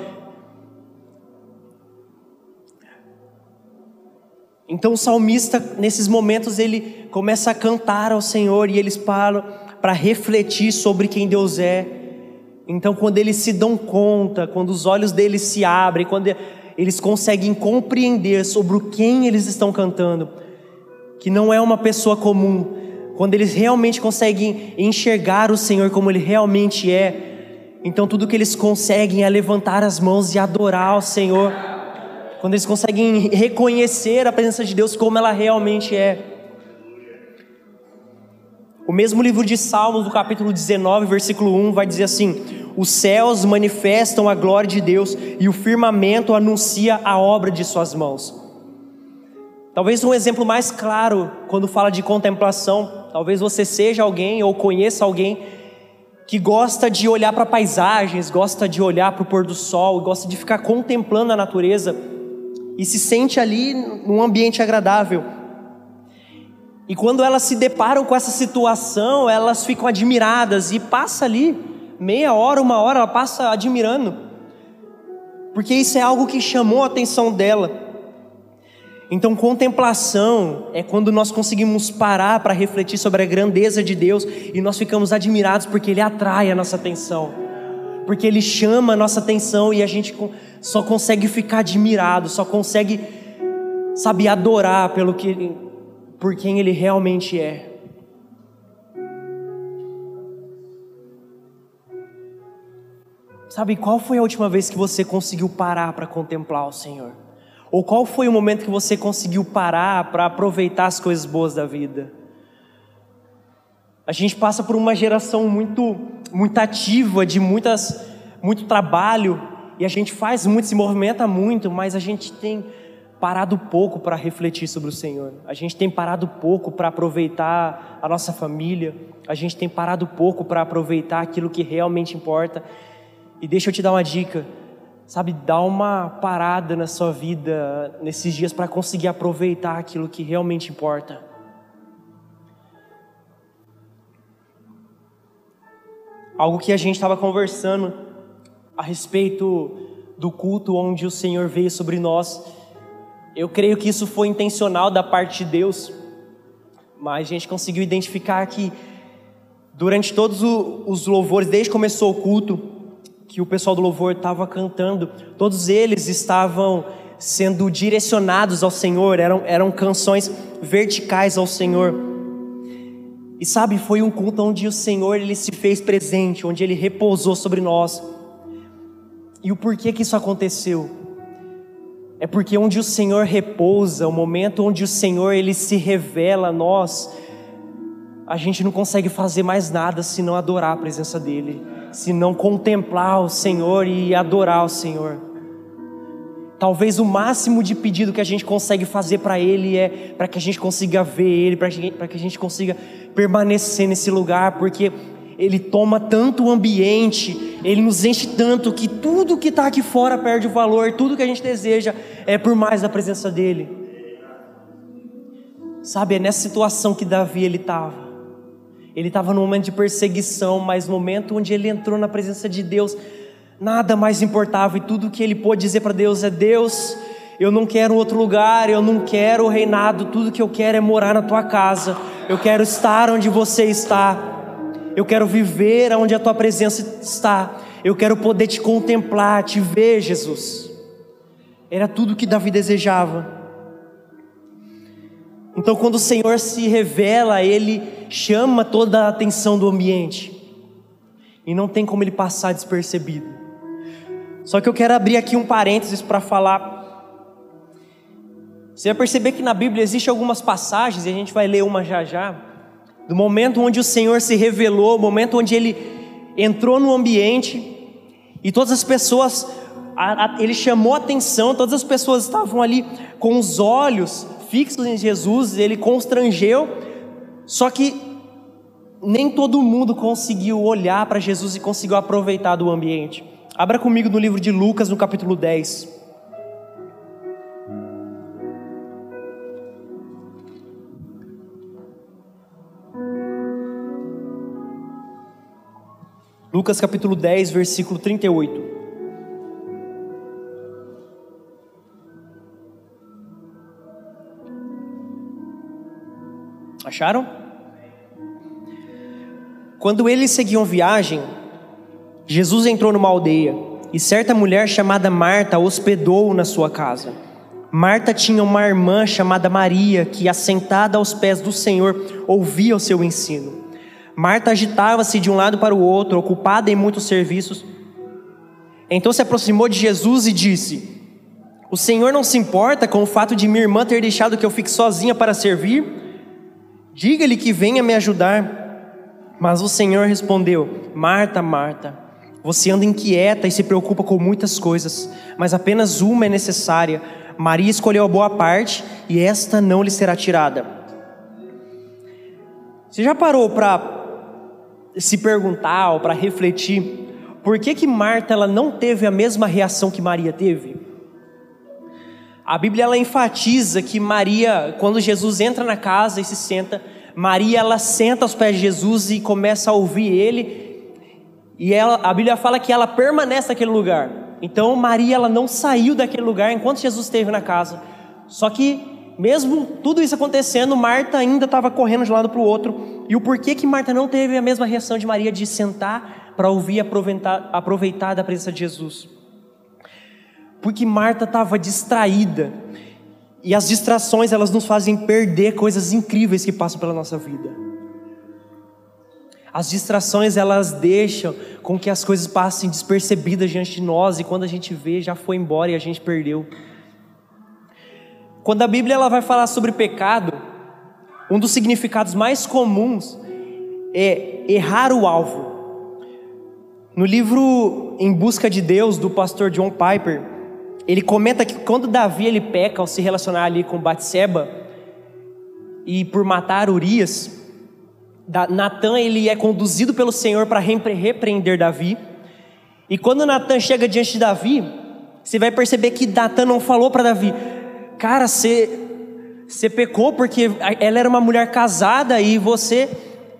[4.69, 9.45] Então o salmista, nesses momentos, ele começa a cantar ao Senhor, e eles param
[9.85, 11.87] para refletir sobre quem Deus é.
[12.67, 16.35] Então, quando eles se dão conta, quando os olhos deles se abrem, quando
[16.79, 20.31] eles conseguem compreender sobre quem eles estão cantando,
[21.21, 22.65] que não é uma pessoa comum,
[23.19, 28.55] quando eles realmente conseguem enxergar o Senhor como Ele realmente é, então tudo que eles
[28.55, 31.53] conseguem é levantar as mãos e adorar o Senhor.
[32.41, 36.34] Quando eles conseguem reconhecer a presença de Deus como ela realmente é.
[38.87, 43.43] O mesmo livro de Salmos, no capítulo 19, versículo 1, vai dizer assim: Os céus
[43.45, 48.43] manifestam a glória de Deus e o firmamento anuncia a obra de Suas mãos.
[49.75, 55.05] Talvez um exemplo mais claro quando fala de contemplação, talvez você seja alguém ou conheça
[55.05, 55.39] alguém
[56.29, 60.29] que gosta de olhar para paisagens, gosta de olhar para o pôr do sol, gosta
[60.29, 61.97] de ficar contemplando a natureza
[62.77, 65.25] e se sente ali num ambiente agradável.
[66.89, 71.59] E quando elas se deparam com essa situação, elas ficam admiradas e passa ali
[71.99, 74.15] meia hora, uma hora, ela passa admirando,
[75.55, 77.71] porque isso é algo que chamou a atenção dela.
[79.11, 84.61] Então, contemplação é quando nós conseguimos parar para refletir sobre a grandeza de Deus e
[84.61, 87.33] nós ficamos admirados porque Ele atrai a nossa atenção,
[88.07, 90.15] porque Ele chama a nossa atenção e a gente
[90.61, 93.01] só consegue ficar admirado, só consegue,
[93.95, 95.64] sabe, adorar pelo que
[96.25, 97.81] por quem Ele realmente é.
[103.51, 107.13] Sabe qual foi a última vez que você conseguiu parar para contemplar o Senhor?
[107.71, 111.67] Ou qual foi o momento que você conseguiu parar para aproveitar as coisas boas da
[111.67, 112.11] vida?
[114.07, 115.95] A gente passa por uma geração muito,
[116.33, 118.03] muito ativa, de muitas,
[118.43, 119.39] muito trabalho,
[119.79, 122.65] e a gente faz muito, se movimenta muito, mas a gente tem
[123.25, 125.33] parado pouco para refletir sobre o Senhor.
[125.47, 128.95] A gente tem parado pouco para aproveitar a nossa família.
[129.27, 132.63] A gente tem parado pouco para aproveitar aquilo que realmente importa.
[133.41, 134.45] E deixa eu te dar uma dica.
[135.07, 140.71] Sabe, dá uma parada na sua vida nesses dias para conseguir aproveitar aquilo que realmente
[140.71, 141.23] importa.
[146.37, 147.91] Algo que a gente estava conversando
[148.77, 149.79] a respeito
[150.19, 152.63] do culto onde o Senhor veio sobre nós
[153.37, 155.93] eu creio que isso foi intencional da parte de Deus,
[157.01, 158.73] mas a gente conseguiu identificar que
[159.73, 162.61] durante todos os louvores, desde que começou o culto,
[163.27, 166.85] que o pessoal do louvor estava cantando, todos eles estavam
[167.19, 170.31] sendo direcionados ao Senhor, eram, eram canções
[170.63, 171.95] verticais ao Senhor.
[173.41, 177.35] E sabe, foi um culto onde o Senhor ele se fez presente, onde ele repousou
[177.35, 178.01] sobre nós.
[179.43, 181.04] E o porquê que isso aconteceu?
[182.21, 186.53] É porque onde o Senhor repousa, o momento onde o Senhor ele se revela a
[186.53, 187.13] nós,
[188.27, 191.61] a gente não consegue fazer mais nada senão adorar a presença dele,
[191.93, 195.21] senão contemplar o Senhor e adorar o Senhor.
[196.59, 200.39] Talvez o máximo de pedido que a gente consegue fazer para Ele é para que
[200.39, 201.69] a gente consiga ver Ele, para
[202.09, 202.77] que a gente consiga
[203.15, 204.91] permanecer nesse lugar, porque
[205.39, 210.17] Ele toma tanto o ambiente, Ele nos enche tanto que tudo que está aqui fora
[210.19, 211.95] perde o valor, tudo que a gente deseja
[212.27, 213.69] é por mais da presença dEle.
[215.83, 218.05] Sabe, é nessa situação que Davi ele estava.
[218.97, 222.63] Ele estava num momento de perseguição, mas no momento onde ele entrou na presença de
[222.63, 222.97] Deus,
[223.61, 226.97] nada mais importava, e tudo que ele pôde dizer para Deus é: Deus,
[227.39, 230.81] eu não quero outro lugar, eu não quero o reinado, tudo que eu quero é
[230.81, 231.97] morar na tua casa,
[232.29, 234.34] eu quero estar onde você está,
[234.97, 240.01] eu quero viver onde a tua presença está, eu quero poder te contemplar, te ver,
[240.01, 240.71] Jesus.
[241.71, 243.43] Era tudo que Davi desejava.
[245.57, 250.33] Então, quando o Senhor se revela, Ele chama toda a atenção do ambiente,
[251.47, 253.27] e não tem como ele passar despercebido.
[254.45, 256.73] Só que eu quero abrir aqui um parênteses para falar.
[258.75, 261.85] Você vai perceber que na Bíblia existem algumas passagens, e a gente vai ler uma
[261.85, 262.35] já já,
[263.09, 265.77] do momento onde o Senhor se revelou, o momento onde ele
[266.37, 267.73] entrou no ambiente,
[268.43, 269.47] e todas as pessoas,
[269.97, 272.85] a, a, ele chamou a atenção, todas as pessoas estavam ali
[273.19, 276.69] com os olhos fixos em Jesus, ele constrangeu,
[277.47, 278.01] só que
[279.03, 283.25] nem todo mundo conseguiu olhar para Jesus e conseguiu aproveitar do ambiente.
[283.57, 286.04] Abra comigo no livro de Lucas, no capítulo 10.
[296.55, 298.63] Lucas capítulo 10, versículo 38.
[306.85, 307.27] Acharam?
[309.81, 311.21] Quando eles seguiam viagem,
[312.25, 313.53] Jesus entrou numa aldeia
[313.93, 317.13] e certa mulher chamada Marta hospedou-o na sua casa.
[317.73, 323.03] Marta tinha uma irmã chamada Maria que, assentada aos pés do Senhor, ouvia o seu
[323.03, 323.64] ensino.
[324.17, 327.65] Marta agitava-se de um lado para o outro, ocupada em muitos serviços.
[328.89, 331.01] Então se aproximou de Jesus e disse:
[331.71, 334.51] O Senhor não se importa com o fato de minha irmã ter deixado que eu
[334.51, 335.85] fique sozinha para servir?
[336.95, 338.63] Diga-lhe que venha me ajudar.
[339.41, 341.99] Mas o Senhor respondeu: Marta, Marta,
[342.43, 347.03] você anda inquieta e se preocupa com muitas coisas, mas apenas uma é necessária.
[347.37, 350.65] Maria escolheu a boa parte e esta não lhe será tirada.
[352.89, 353.94] Você já parou para
[354.97, 357.05] se perguntar ou para refletir
[357.45, 360.77] por que que Marta ela não teve a mesma reação que Maria teve?
[362.45, 366.83] A Bíblia ela enfatiza que Maria, quando Jesus entra na casa e se senta,
[367.15, 370.95] Maria ela senta aos pés de Jesus e começa a ouvir ele.
[371.59, 374.39] E ela, a Bíblia fala que ela permanece naquele lugar.
[374.41, 377.83] Então Maria ela não saiu daquele lugar enquanto Jesus esteve na casa.
[378.27, 382.45] Só que mesmo tudo isso acontecendo, Marta ainda estava correndo de um lado para o
[382.45, 383.07] outro.
[383.09, 386.51] E o porquê que Marta não teve a mesma reação de Maria de sentar para
[386.51, 389.15] ouvir e aproveitar, aproveitar da presença de Jesus?
[390.65, 392.51] porque Marta estava distraída.
[393.43, 397.55] E as distrações, elas nos fazem perder coisas incríveis que passam pela nossa vida.
[399.53, 404.43] As distrações, elas deixam com que as coisas passem despercebidas diante de nós e quando
[404.43, 406.47] a gente vê, já foi embora e a gente perdeu.
[408.45, 410.35] Quando a Bíblia ela vai falar sobre pecado,
[411.31, 413.19] um dos significados mais comuns
[413.95, 415.55] é errar o alvo.
[416.95, 420.23] No livro Em Busca de Deus, do pastor John Piper,
[420.87, 424.47] ele comenta que quando Davi ele peca ao se relacionar ali com Batseba
[425.87, 427.51] e por matar Urias,
[428.29, 431.97] Natan ele é conduzido pelo Senhor para repreender Davi.
[432.91, 434.63] E quando Natan chega diante de Davi,
[435.23, 437.33] você vai perceber que Natan não falou para Davi:
[437.99, 438.81] "Cara, você
[439.49, 442.89] você pecou porque ela era uma mulher casada e você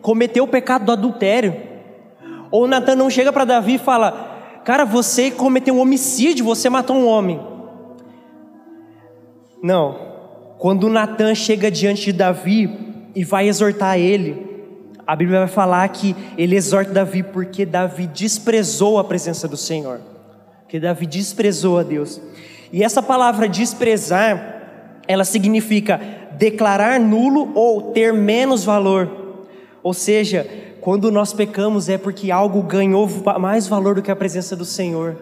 [0.01, 1.55] cometeu o pecado do adultério".
[2.51, 6.97] Ou Natan não chega para Davi e fala: Cara, você cometeu um homicídio, você matou
[6.97, 7.41] um homem.
[9.63, 9.99] Não.
[10.59, 12.71] Quando Natan chega diante de Davi
[13.15, 14.55] e vai exortar ele,
[15.07, 20.01] a Bíblia vai falar que ele exorta Davi porque Davi desprezou a presença do Senhor.
[20.69, 22.21] Que Davi desprezou a Deus.
[22.73, 26.01] E essa palavra desprezar, ela significa
[26.33, 29.09] declarar nulo ou ter menos valor.
[29.83, 30.47] Ou seja,
[30.81, 33.09] quando nós pecamos é porque algo ganhou
[33.39, 35.17] mais valor do que a presença do Senhor.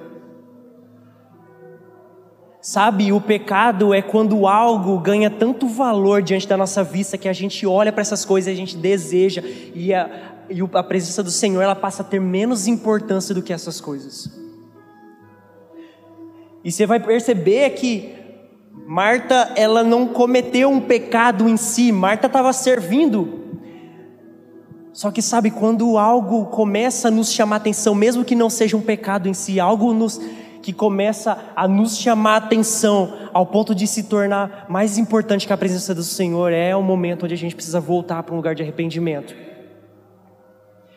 [2.61, 7.32] Sabe, o pecado é quando algo ganha tanto valor diante da nossa vista que a
[7.32, 9.43] gente olha para essas coisas e a gente deseja,
[9.74, 10.09] e a,
[10.49, 14.41] e a presença do Senhor ela passa a ter menos importância do que essas coisas.
[16.65, 18.15] E você vai perceber que
[18.87, 23.41] Marta, ela não cometeu um pecado em si, Marta estava servindo.
[24.93, 28.83] Só que sabe, quando algo começa a nos chamar atenção, mesmo que não seja um
[28.83, 30.21] pecado em si, algo nos,
[30.61, 35.57] que começa a nos chamar atenção ao ponto de se tornar mais importante que a
[35.57, 38.63] presença do Senhor, é o momento onde a gente precisa voltar para um lugar de
[38.63, 39.35] arrependimento.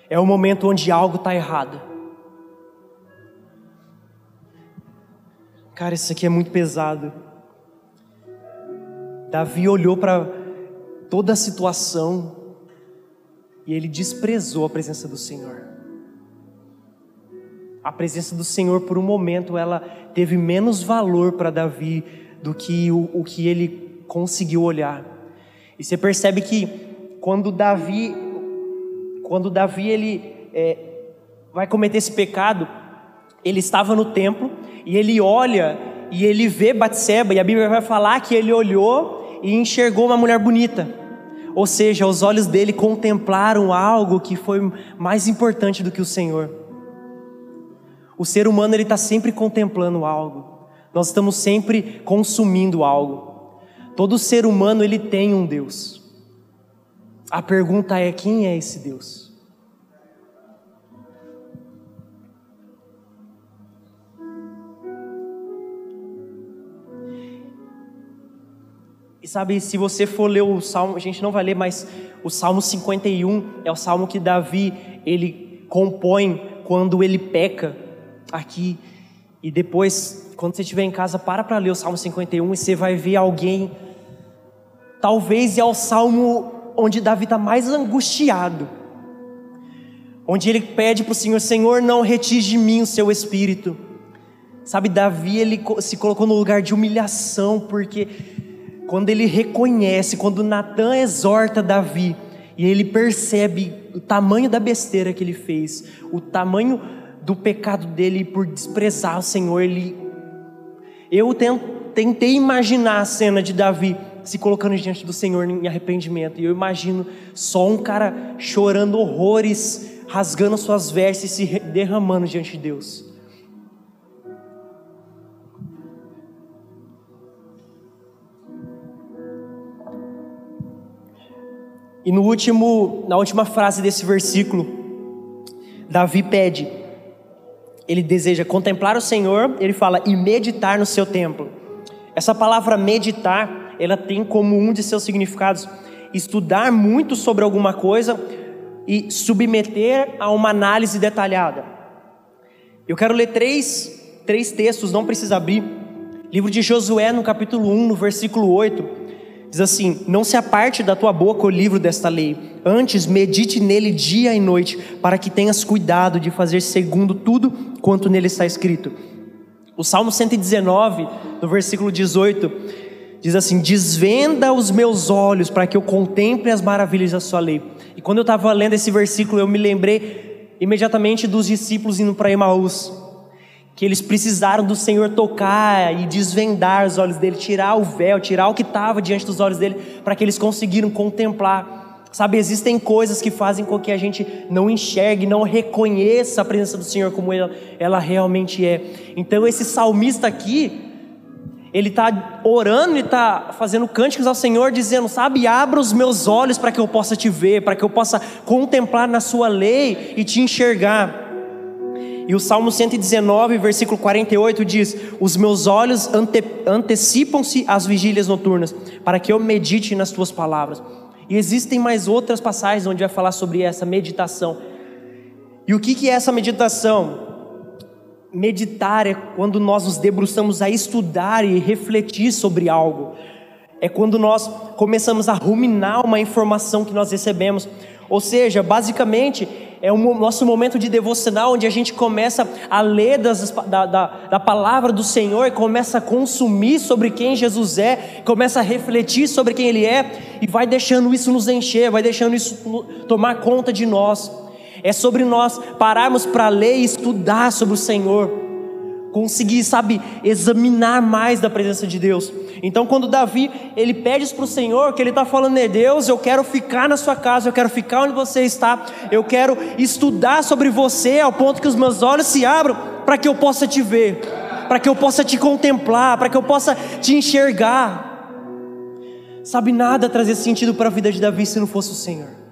[0.10, 1.95] É o momento onde algo está errado.
[5.76, 7.12] Cara, isso aqui é muito pesado.
[9.30, 10.26] Davi olhou para
[11.10, 12.56] toda a situação
[13.68, 15.68] e ele desprezou a presença do Senhor.
[17.84, 19.82] A presença do Senhor, por um momento, ela
[20.14, 22.06] teve menos valor para Davi
[22.42, 25.04] do que o, o que ele conseguiu olhar.
[25.78, 26.68] E você percebe que
[27.20, 28.16] quando Davi,
[29.24, 30.78] quando Davi ele é,
[31.54, 32.66] vai cometer esse pecado,
[33.44, 34.50] ele estava no templo
[34.86, 35.78] e ele olha
[36.12, 40.18] e ele vê Batseba e a Bíblia vai falar que ele olhou e enxergou uma
[40.18, 40.88] mulher bonita.
[41.56, 46.50] Ou seja, os olhos dele contemplaram algo que foi mais importante do que o Senhor.
[48.18, 50.70] O ser humano ele está sempre contemplando algo.
[50.94, 53.60] Nós estamos sempre consumindo algo.
[53.96, 56.02] Todo ser humano ele tem um Deus.
[57.32, 59.25] A pergunta é quem é esse Deus?
[69.26, 71.88] E sabe, se você for ler o Salmo, a gente não vai ler, mas
[72.24, 74.72] o Salmo 51 é o salmo que Davi,
[75.04, 77.76] ele compõe quando ele peca
[78.32, 78.78] aqui.
[79.42, 82.76] E depois, quando você estiver em casa, para para ler o Salmo 51 e você
[82.76, 83.72] vai ver alguém.
[85.02, 88.70] Talvez é o salmo onde Davi está mais angustiado.
[90.28, 93.76] Onde ele pede para o Senhor: Senhor, não retire de mim o seu espírito.
[94.64, 98.08] Sabe, Davi ele se colocou no lugar de humilhação, porque
[98.88, 102.16] quando ele reconhece, quando Natan exorta Davi,
[102.58, 106.82] e ele percebe o tamanho da besteira que ele fez, o tamanho
[107.22, 110.06] do pecado dele por desprezar o Senhor, ele
[111.12, 111.34] eu
[111.94, 116.42] tentei imaginar a cena de Davi se colocando diante do Senhor em arrependimento.
[116.42, 122.54] E eu imagino só um cara chorando horrores, rasgando suas vestes e se derramando diante
[122.54, 123.05] de Deus.
[132.06, 134.68] E no último, na última frase desse versículo,
[135.90, 136.68] Davi pede,
[137.88, 141.50] ele deseja contemplar o Senhor, ele fala e meditar no seu templo.
[142.16, 145.68] Essa palavra meditar, ela tem como um de seus significados
[146.14, 148.20] estudar muito sobre alguma coisa
[148.88, 151.66] e submeter a uma análise detalhada.
[152.88, 155.64] Eu quero ler três, três textos, não precisa abrir.
[156.32, 159.05] Livro de Josué, no capítulo 1, no versículo 8
[159.56, 162.36] Diz assim: Não se aparte da tua boca o livro desta lei,
[162.66, 167.50] antes medite nele dia e noite, para que tenhas cuidado de fazer segundo tudo
[167.80, 168.92] quanto nele está escrito.
[169.78, 171.08] O Salmo 119,
[171.42, 172.52] no versículo 18,
[173.22, 177.62] diz assim: Desvenda os meus olhos para que eu contemple as maravilhas da sua lei.
[177.96, 182.30] E quando eu estava lendo esse versículo, eu me lembrei imediatamente dos discípulos indo para
[182.30, 183.05] Emaús
[183.76, 188.48] que eles precisaram do Senhor tocar e desvendar os olhos dele, tirar o véu, tirar
[188.48, 192.04] o que estava diante dos olhos dele, para que eles conseguiram contemplar.
[192.10, 196.78] Sabe, existem coisas que fazem com que a gente não enxergue, não reconheça a presença
[196.78, 198.82] do Senhor como ela, ela realmente é.
[199.18, 200.94] Então, esse salmista aqui,
[201.74, 206.58] ele está orando, ele está fazendo cânticos ao Senhor, dizendo: Sabe, abra os meus olhos
[206.58, 210.24] para que eu possa te ver, para que eu possa contemplar na Sua lei e
[210.24, 211.25] te enxergar.
[212.28, 218.74] E o Salmo 119, versículo 48 diz: Os meus olhos ante, antecipam-se às vigílias noturnas,
[219.04, 220.82] para que eu medite nas tuas palavras.
[221.30, 224.58] E existem mais outras passagens onde vai falar sobre essa meditação.
[225.68, 227.20] E o que, que é essa meditação?
[228.34, 233.16] Meditar é quando nós nos debruçamos a estudar e refletir sobre algo.
[233.82, 234.48] É quando nós
[234.78, 237.68] começamos a ruminar uma informação que nós recebemos.
[238.10, 239.48] Ou seja, basicamente,
[239.86, 244.08] é o nosso momento de devocional, onde a gente começa a ler das, da, da,
[244.32, 249.54] da, palavra do Senhor, começa a consumir sobre quem Jesus é, começa a refletir sobre
[249.54, 253.86] quem Ele é, e vai deixando isso nos encher, vai deixando isso tomar conta de
[253.86, 254.32] nós.
[254.82, 258.45] É sobre nós pararmos para ler e estudar sobre o Senhor
[259.16, 262.34] conseguir, sabe, examinar mais da presença de Deus.
[262.62, 266.18] Então, quando Davi ele pede para o Senhor, que ele está falando, é Deus, eu
[266.18, 270.70] quero ficar na sua casa, eu quero ficar onde você está, eu quero estudar sobre
[270.70, 274.20] você ao ponto que os meus olhos se abram para que eu possa te ver,
[274.68, 278.28] para que eu possa te contemplar, para que eu possa te enxergar.
[279.46, 282.45] Sabe, nada trazer sentido para a vida de Davi se não fosse o Senhor.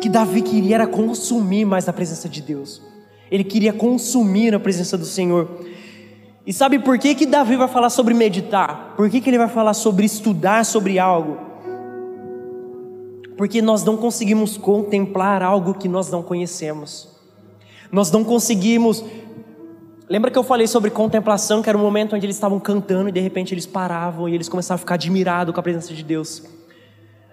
[0.00, 2.80] Que Davi queria era consumir mais da presença de Deus.
[3.30, 5.48] Ele queria consumir a presença do Senhor.
[6.46, 8.94] E sabe por que, que Davi vai falar sobre meditar?
[8.96, 11.36] Por que, que ele vai falar sobre estudar sobre algo?
[13.36, 17.08] Porque nós não conseguimos contemplar algo que nós não conhecemos.
[17.92, 19.04] Nós não conseguimos.
[20.08, 23.12] Lembra que eu falei sobre contemplação, que era um momento onde eles estavam cantando e
[23.12, 26.42] de repente eles paravam e eles começavam a ficar admirados com a presença de Deus.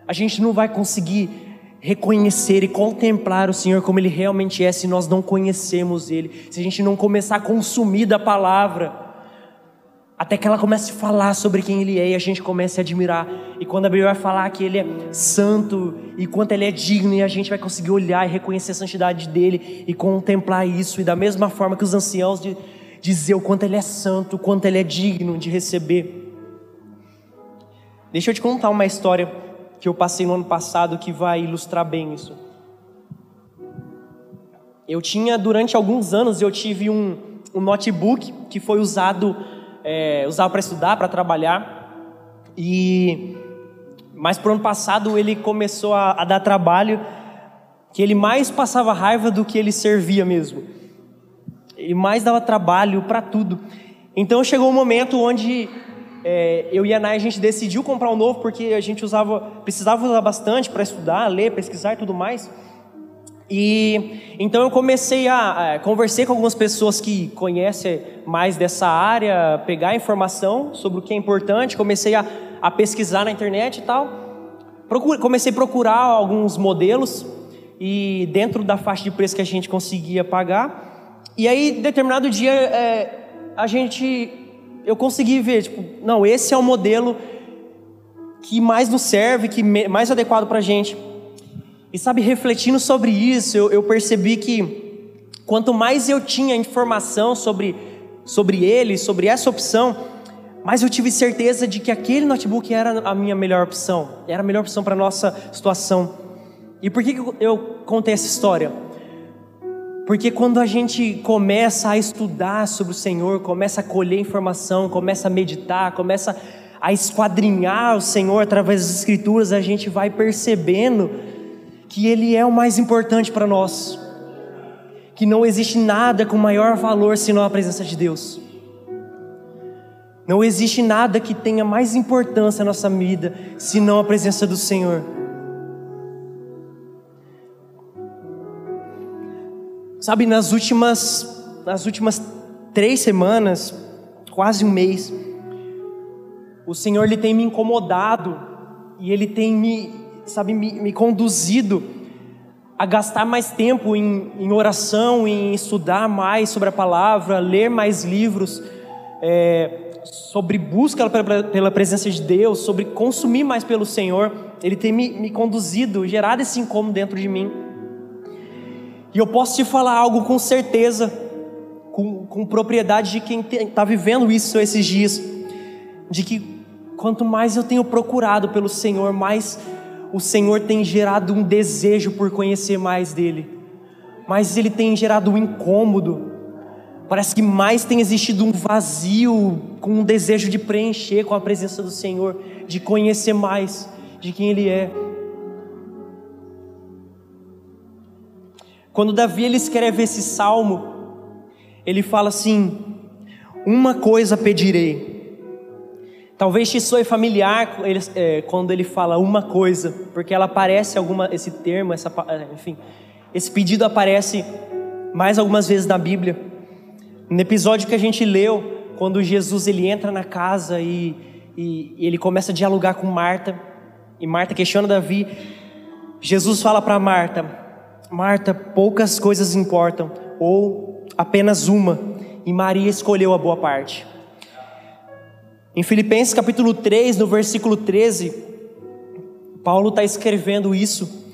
[0.07, 1.54] A gente não vai conseguir
[1.85, 6.59] reconhecer e contemplar o Senhor como Ele realmente é, se nós não conhecemos Ele, se
[6.59, 8.91] a gente não começar a consumir da palavra,
[10.17, 12.81] até que ela comece a falar sobre quem Ele é e a gente comece a
[12.81, 13.27] admirar.
[13.59, 17.13] E quando a Bíblia vai falar que Ele é santo e quanto Ele é digno,
[17.13, 21.03] e a gente vai conseguir olhar e reconhecer a santidade dele e contemplar isso, e
[21.03, 22.57] da mesma forma que os anciãos de
[22.99, 26.33] dizer o quanto Ele é santo, o quanto Ele é digno de receber.
[28.11, 29.44] Deixa eu te contar uma história
[29.79, 32.33] que eu passei no ano passado que vai ilustrar bem isso.
[34.87, 37.17] Eu tinha, durante alguns anos, eu tive um,
[37.53, 39.35] um notebook que foi usado,
[39.83, 41.91] é, usado para estudar, para trabalhar,
[42.57, 43.35] e
[44.13, 47.01] mas pro ano passado ele começou a, a dar trabalho,
[47.91, 50.63] que ele mais passava raiva do que ele servia mesmo.
[51.75, 53.59] Ele mais dava trabalho para tudo.
[54.15, 55.67] Então chegou um momento onde
[56.27, 59.39] é, eu e a Nai, a gente decidiu comprar um novo porque a gente usava,
[59.63, 62.49] precisava usar bastante para estudar, ler, pesquisar e tudo mais.
[63.47, 69.61] E então eu comecei a, a conversar com algumas pessoas que conhecem mais dessa área,
[69.67, 72.25] pegar informação sobre o que é importante, comecei a,
[72.59, 74.09] a pesquisar na internet e tal.
[74.89, 77.23] Procure, comecei a procurar alguns modelos
[77.79, 81.21] e dentro da faixa de preço que a gente conseguia pagar.
[81.37, 84.41] E aí, determinado dia, é, a gente
[84.85, 87.17] eu consegui ver, tipo, não, esse é o modelo
[88.43, 90.95] que mais nos serve, que mais adequado para a gente.
[91.91, 97.75] E sabe, refletindo sobre isso, eu, eu, percebi que quanto mais eu tinha informação sobre,
[98.23, 99.97] sobre ele, sobre essa opção,
[100.63, 104.45] mais eu tive certeza de que aquele notebook era a minha melhor opção, era a
[104.45, 106.19] melhor opção para a nossa situação.
[106.83, 108.71] E por que eu contei essa história?
[110.05, 115.27] Porque quando a gente começa a estudar sobre o Senhor, começa a colher informação, começa
[115.27, 116.35] a meditar, começa
[116.79, 121.09] a esquadrinhar o Senhor através das Escrituras, a gente vai percebendo
[121.89, 123.99] que Ele é o mais importante para nós,
[125.15, 128.39] que não existe nada com maior valor senão a presença de Deus.
[130.27, 135.14] Não existe nada que tenha mais importância na nossa vida senão a presença do Senhor.
[140.05, 142.21] Sabe, nas últimas, nas últimas
[142.75, 143.73] três semanas,
[144.29, 145.11] quase um mês,
[146.63, 148.39] o Senhor ele tem me incomodado
[148.99, 149.91] e ele tem me,
[150.23, 151.81] sabe, me, me conduzido
[152.77, 158.03] a gastar mais tempo em, em, oração, em estudar mais sobre a palavra, ler mais
[158.03, 158.61] livros,
[159.23, 164.31] é, sobre busca pela, pela, presença de Deus, sobre consumir mais pelo Senhor.
[164.61, 167.64] Ele tem me, me conduzido, gerado esse incômodo dentro de mim.
[169.15, 171.07] E eu posso te falar algo com certeza,
[171.93, 175.23] com, com propriedade de quem está vivendo isso esses dias,
[176.11, 176.61] de que
[176.97, 179.57] quanto mais eu tenho procurado pelo Senhor, mais
[180.11, 183.57] o Senhor tem gerado um desejo por conhecer mais dele,
[184.27, 186.33] mais ele tem gerado um incômodo.
[187.07, 191.81] Parece que mais tem existido um vazio, com um desejo de preencher com a presença
[191.81, 193.87] do Senhor, de conhecer mais
[194.19, 194.91] de quem Ele é.
[198.95, 200.87] Quando Davi ele escreve esse salmo,
[201.85, 202.95] ele fala assim:
[203.65, 205.13] Uma coisa pedirei.
[206.37, 207.81] Talvez te soe familiar
[208.15, 212.77] é, quando ele fala uma coisa, porque ela aparece alguma esse termo, essa, é, enfim,
[213.33, 214.45] esse pedido aparece
[215.13, 216.39] mais algumas vezes na Bíblia.
[217.29, 221.15] No episódio que a gente leu, quando Jesus ele entra na casa e,
[221.57, 223.59] e, e ele começa a dialogar com Marta,
[224.21, 225.27] e Marta questiona Davi
[226.21, 227.64] Jesus fala para Marta:
[228.11, 231.99] Marta, poucas coisas importam, ou apenas uma,
[232.45, 234.05] e Maria escolheu a boa parte.
[235.75, 238.33] Em Filipenses capítulo 3, no versículo 13,
[239.63, 241.25] Paulo está escrevendo isso.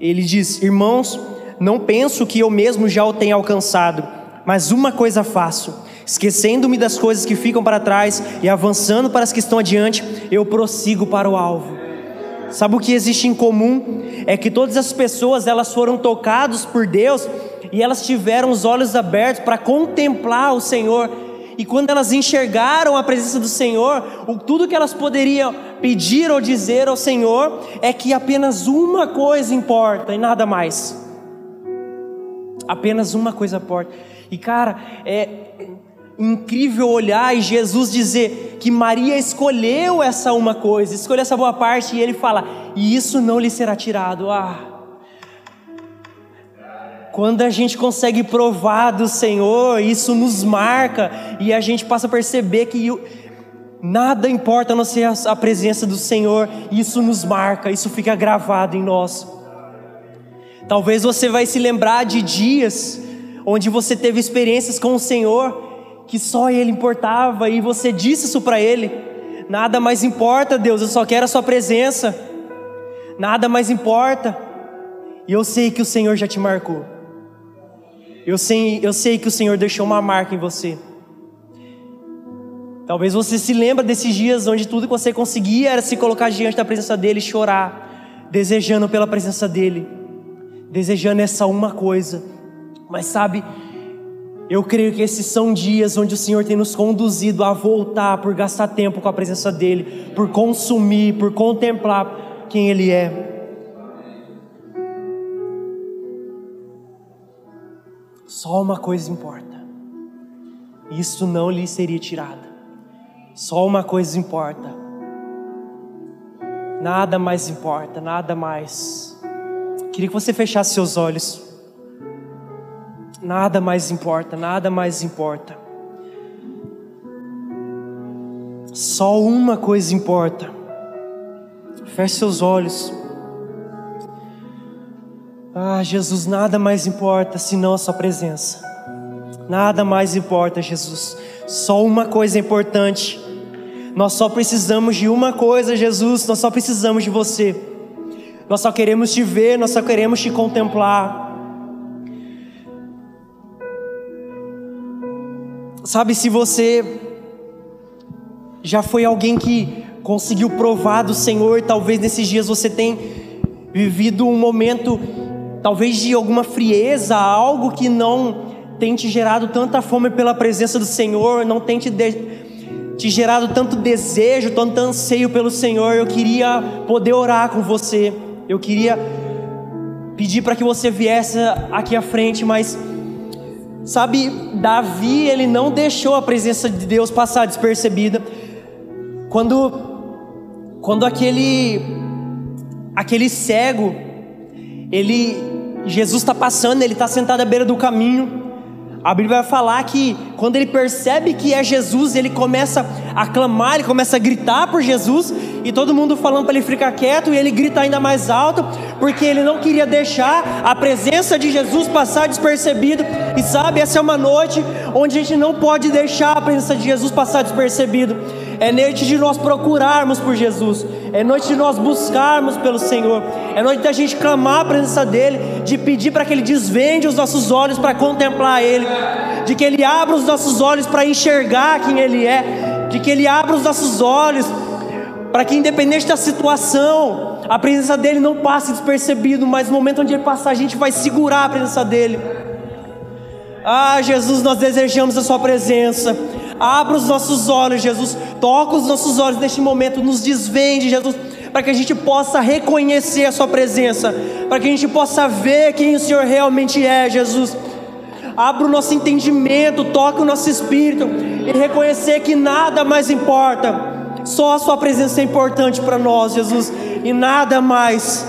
[0.00, 1.18] Ele diz: Irmãos,
[1.58, 4.06] não penso que eu mesmo já o tenha alcançado,
[4.46, 9.32] mas uma coisa faço, esquecendo-me das coisas que ficam para trás e avançando para as
[9.32, 11.83] que estão adiante, eu prossigo para o alvo.
[12.50, 14.02] Sabe o que existe em comum?
[14.26, 17.28] É que todas as pessoas elas foram tocadas por Deus
[17.72, 21.10] e elas tiveram os olhos abertos para contemplar o Senhor.
[21.56, 26.40] E quando elas enxergaram a presença do Senhor, o, tudo que elas poderiam pedir ou
[26.40, 31.00] dizer ao Senhor é que apenas uma coisa importa e nada mais.
[32.66, 33.92] Apenas uma coisa importa.
[34.30, 35.28] E cara, é
[36.18, 41.96] incrível olhar e Jesus dizer que Maria escolheu essa uma coisa, escolheu essa boa parte,
[41.96, 42.44] e ele fala:
[42.76, 44.30] e isso não lhe será tirado.
[44.30, 44.72] Ah.
[47.12, 52.10] Quando a gente consegue provar do Senhor, isso nos marca e a gente passa a
[52.10, 52.90] perceber que
[53.80, 58.76] nada importa a não ser a presença do Senhor, isso nos marca, isso fica gravado
[58.76, 59.28] em nós.
[60.66, 63.00] Talvez você vai se lembrar de dias
[63.46, 65.73] onde você teve experiências com o Senhor
[66.06, 68.90] que só Ele importava e você disse isso para Ele.
[69.48, 72.14] Nada mais importa, Deus, eu só quero a Sua presença.
[73.18, 74.36] Nada mais importa.
[75.26, 76.84] E eu sei que o Senhor já te marcou.
[78.26, 80.78] Eu sei, eu sei que o Senhor deixou uma marca em você.
[82.86, 86.56] Talvez você se lembre desses dias onde tudo que você conseguia era se colocar diante
[86.56, 89.86] da presença dele e chorar, desejando pela presença dele,
[90.70, 92.22] desejando essa uma coisa.
[92.90, 93.42] Mas sabe,
[94.48, 98.34] eu creio que esses são dias onde o Senhor tem nos conduzido a voltar por
[98.34, 103.32] gastar tempo com a presença dEle, por consumir, por contemplar quem Ele é.
[108.26, 109.64] Só uma coisa importa,
[110.90, 112.52] isso não lhe seria tirado.
[113.34, 114.74] Só uma coisa importa,
[116.82, 119.18] nada mais importa, nada mais.
[119.92, 121.53] Queria que você fechasse seus olhos.
[123.24, 125.56] Nada mais importa, nada mais importa.
[128.70, 130.50] Só uma coisa importa.
[131.96, 132.92] Feche seus olhos.
[135.54, 138.60] Ah, Jesus, nada mais importa senão a Sua presença.
[139.48, 141.16] Nada mais importa, Jesus.
[141.46, 143.18] Só uma coisa é importante.
[143.96, 146.26] Nós só precisamos de uma coisa, Jesus.
[146.26, 147.58] Nós só precisamos de você.
[148.50, 151.23] Nós só queremos te ver, nós só queremos te contemplar.
[155.84, 156.82] Sabe, se você
[158.62, 162.96] já foi alguém que conseguiu provar do Senhor, talvez nesses dias você tenha
[163.70, 164.98] vivido um momento,
[165.62, 170.86] talvez de alguma frieza, algo que não tem te gerado tanta fome pela presença do
[170.86, 172.12] Senhor, não tem te, de,
[172.96, 175.94] te gerado tanto desejo, tanto anseio pelo Senhor.
[175.96, 178.10] Eu queria poder orar com você,
[178.48, 178.98] eu queria
[180.16, 181.38] pedir para que você viesse
[181.70, 182.78] aqui à frente, mas
[183.84, 188.22] Sabe, Davi, ele não deixou a presença de Deus passar despercebida.
[189.28, 189.92] Quando
[190.80, 191.80] quando aquele
[192.96, 193.94] aquele cego,
[194.90, 195.36] ele
[195.86, 198.43] Jesus está passando, ele está sentado à beira do caminho.
[199.04, 203.74] A Bíblia vai falar que quando ele percebe que é Jesus, ele começa a clamar,
[203.74, 205.30] ele começa a gritar por Jesus,
[205.62, 208.64] e todo mundo falando para ele ficar quieto, e ele grita ainda mais alto,
[208.98, 213.04] porque ele não queria deixar a presença de Jesus passar despercebido.
[213.36, 216.84] E sabe, essa é uma noite onde a gente não pode deixar a presença de
[216.84, 218.16] Jesus passar despercebido.
[218.64, 220.86] É noite de nós procurarmos por Jesus.
[221.12, 223.22] É noite de nós buscarmos pelo Senhor.
[223.54, 227.14] É noite da gente clamar a presença dEle, de pedir para que Ele desvende os
[227.14, 228.86] nossos olhos para contemplar Ele,
[229.44, 233.26] de que Ele abra os nossos olhos para enxergar quem Ele é, de que Ele
[233.26, 234.46] abra os nossos olhos
[235.30, 240.14] para que, independente da situação, a presença dEle não passe despercebido, mas no momento onde
[240.14, 242.18] Ele passar, a gente vai segurar a presença dEle.
[243.62, 246.16] Ah, Jesus, nós desejamos a Sua presença.
[246.58, 248.16] Abra os nossos olhos, Jesus.
[248.40, 251.16] Toca os nossos olhos neste momento, nos desvende, Jesus,
[251.52, 254.14] para que a gente possa reconhecer a Sua presença,
[254.48, 257.56] para que a gente possa ver quem o Senhor realmente é, Jesus.
[258.36, 263.94] Abra o nosso entendimento, toque o nosso espírito e reconhecer que nada mais importa,
[264.24, 266.72] só a Sua presença é importante para nós, Jesus,
[267.04, 268.26] e nada mais.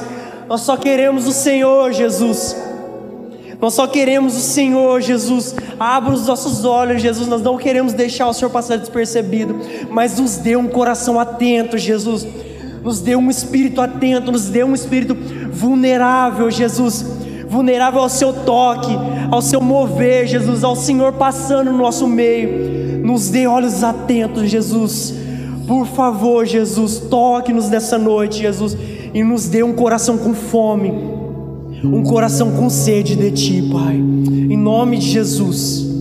[0.47, 2.55] Nós só queremos o Senhor, Jesus.
[3.61, 5.55] Nós só queremos o Senhor, Jesus.
[5.79, 7.27] Abra os nossos olhos, Jesus.
[7.27, 12.27] Nós não queremos deixar o Senhor passar despercebido, mas nos dê um coração atento, Jesus.
[12.83, 15.15] Nos dê um espírito atento, nos dê um espírito
[15.51, 17.05] vulnerável, Jesus.
[17.47, 18.91] Vulnerável ao seu toque,
[19.31, 23.03] ao seu mover, Jesus, ao Senhor passando no nosso meio.
[23.03, 25.13] Nos dê olhos atentos, Jesus.
[25.67, 28.77] Por favor, Jesus, toque-nos nessa noite, Jesus,
[29.13, 30.93] e nos dê um coração com fome,
[31.85, 33.95] um coração com sede de Ti, Pai.
[33.95, 35.94] Em nome de Jesus.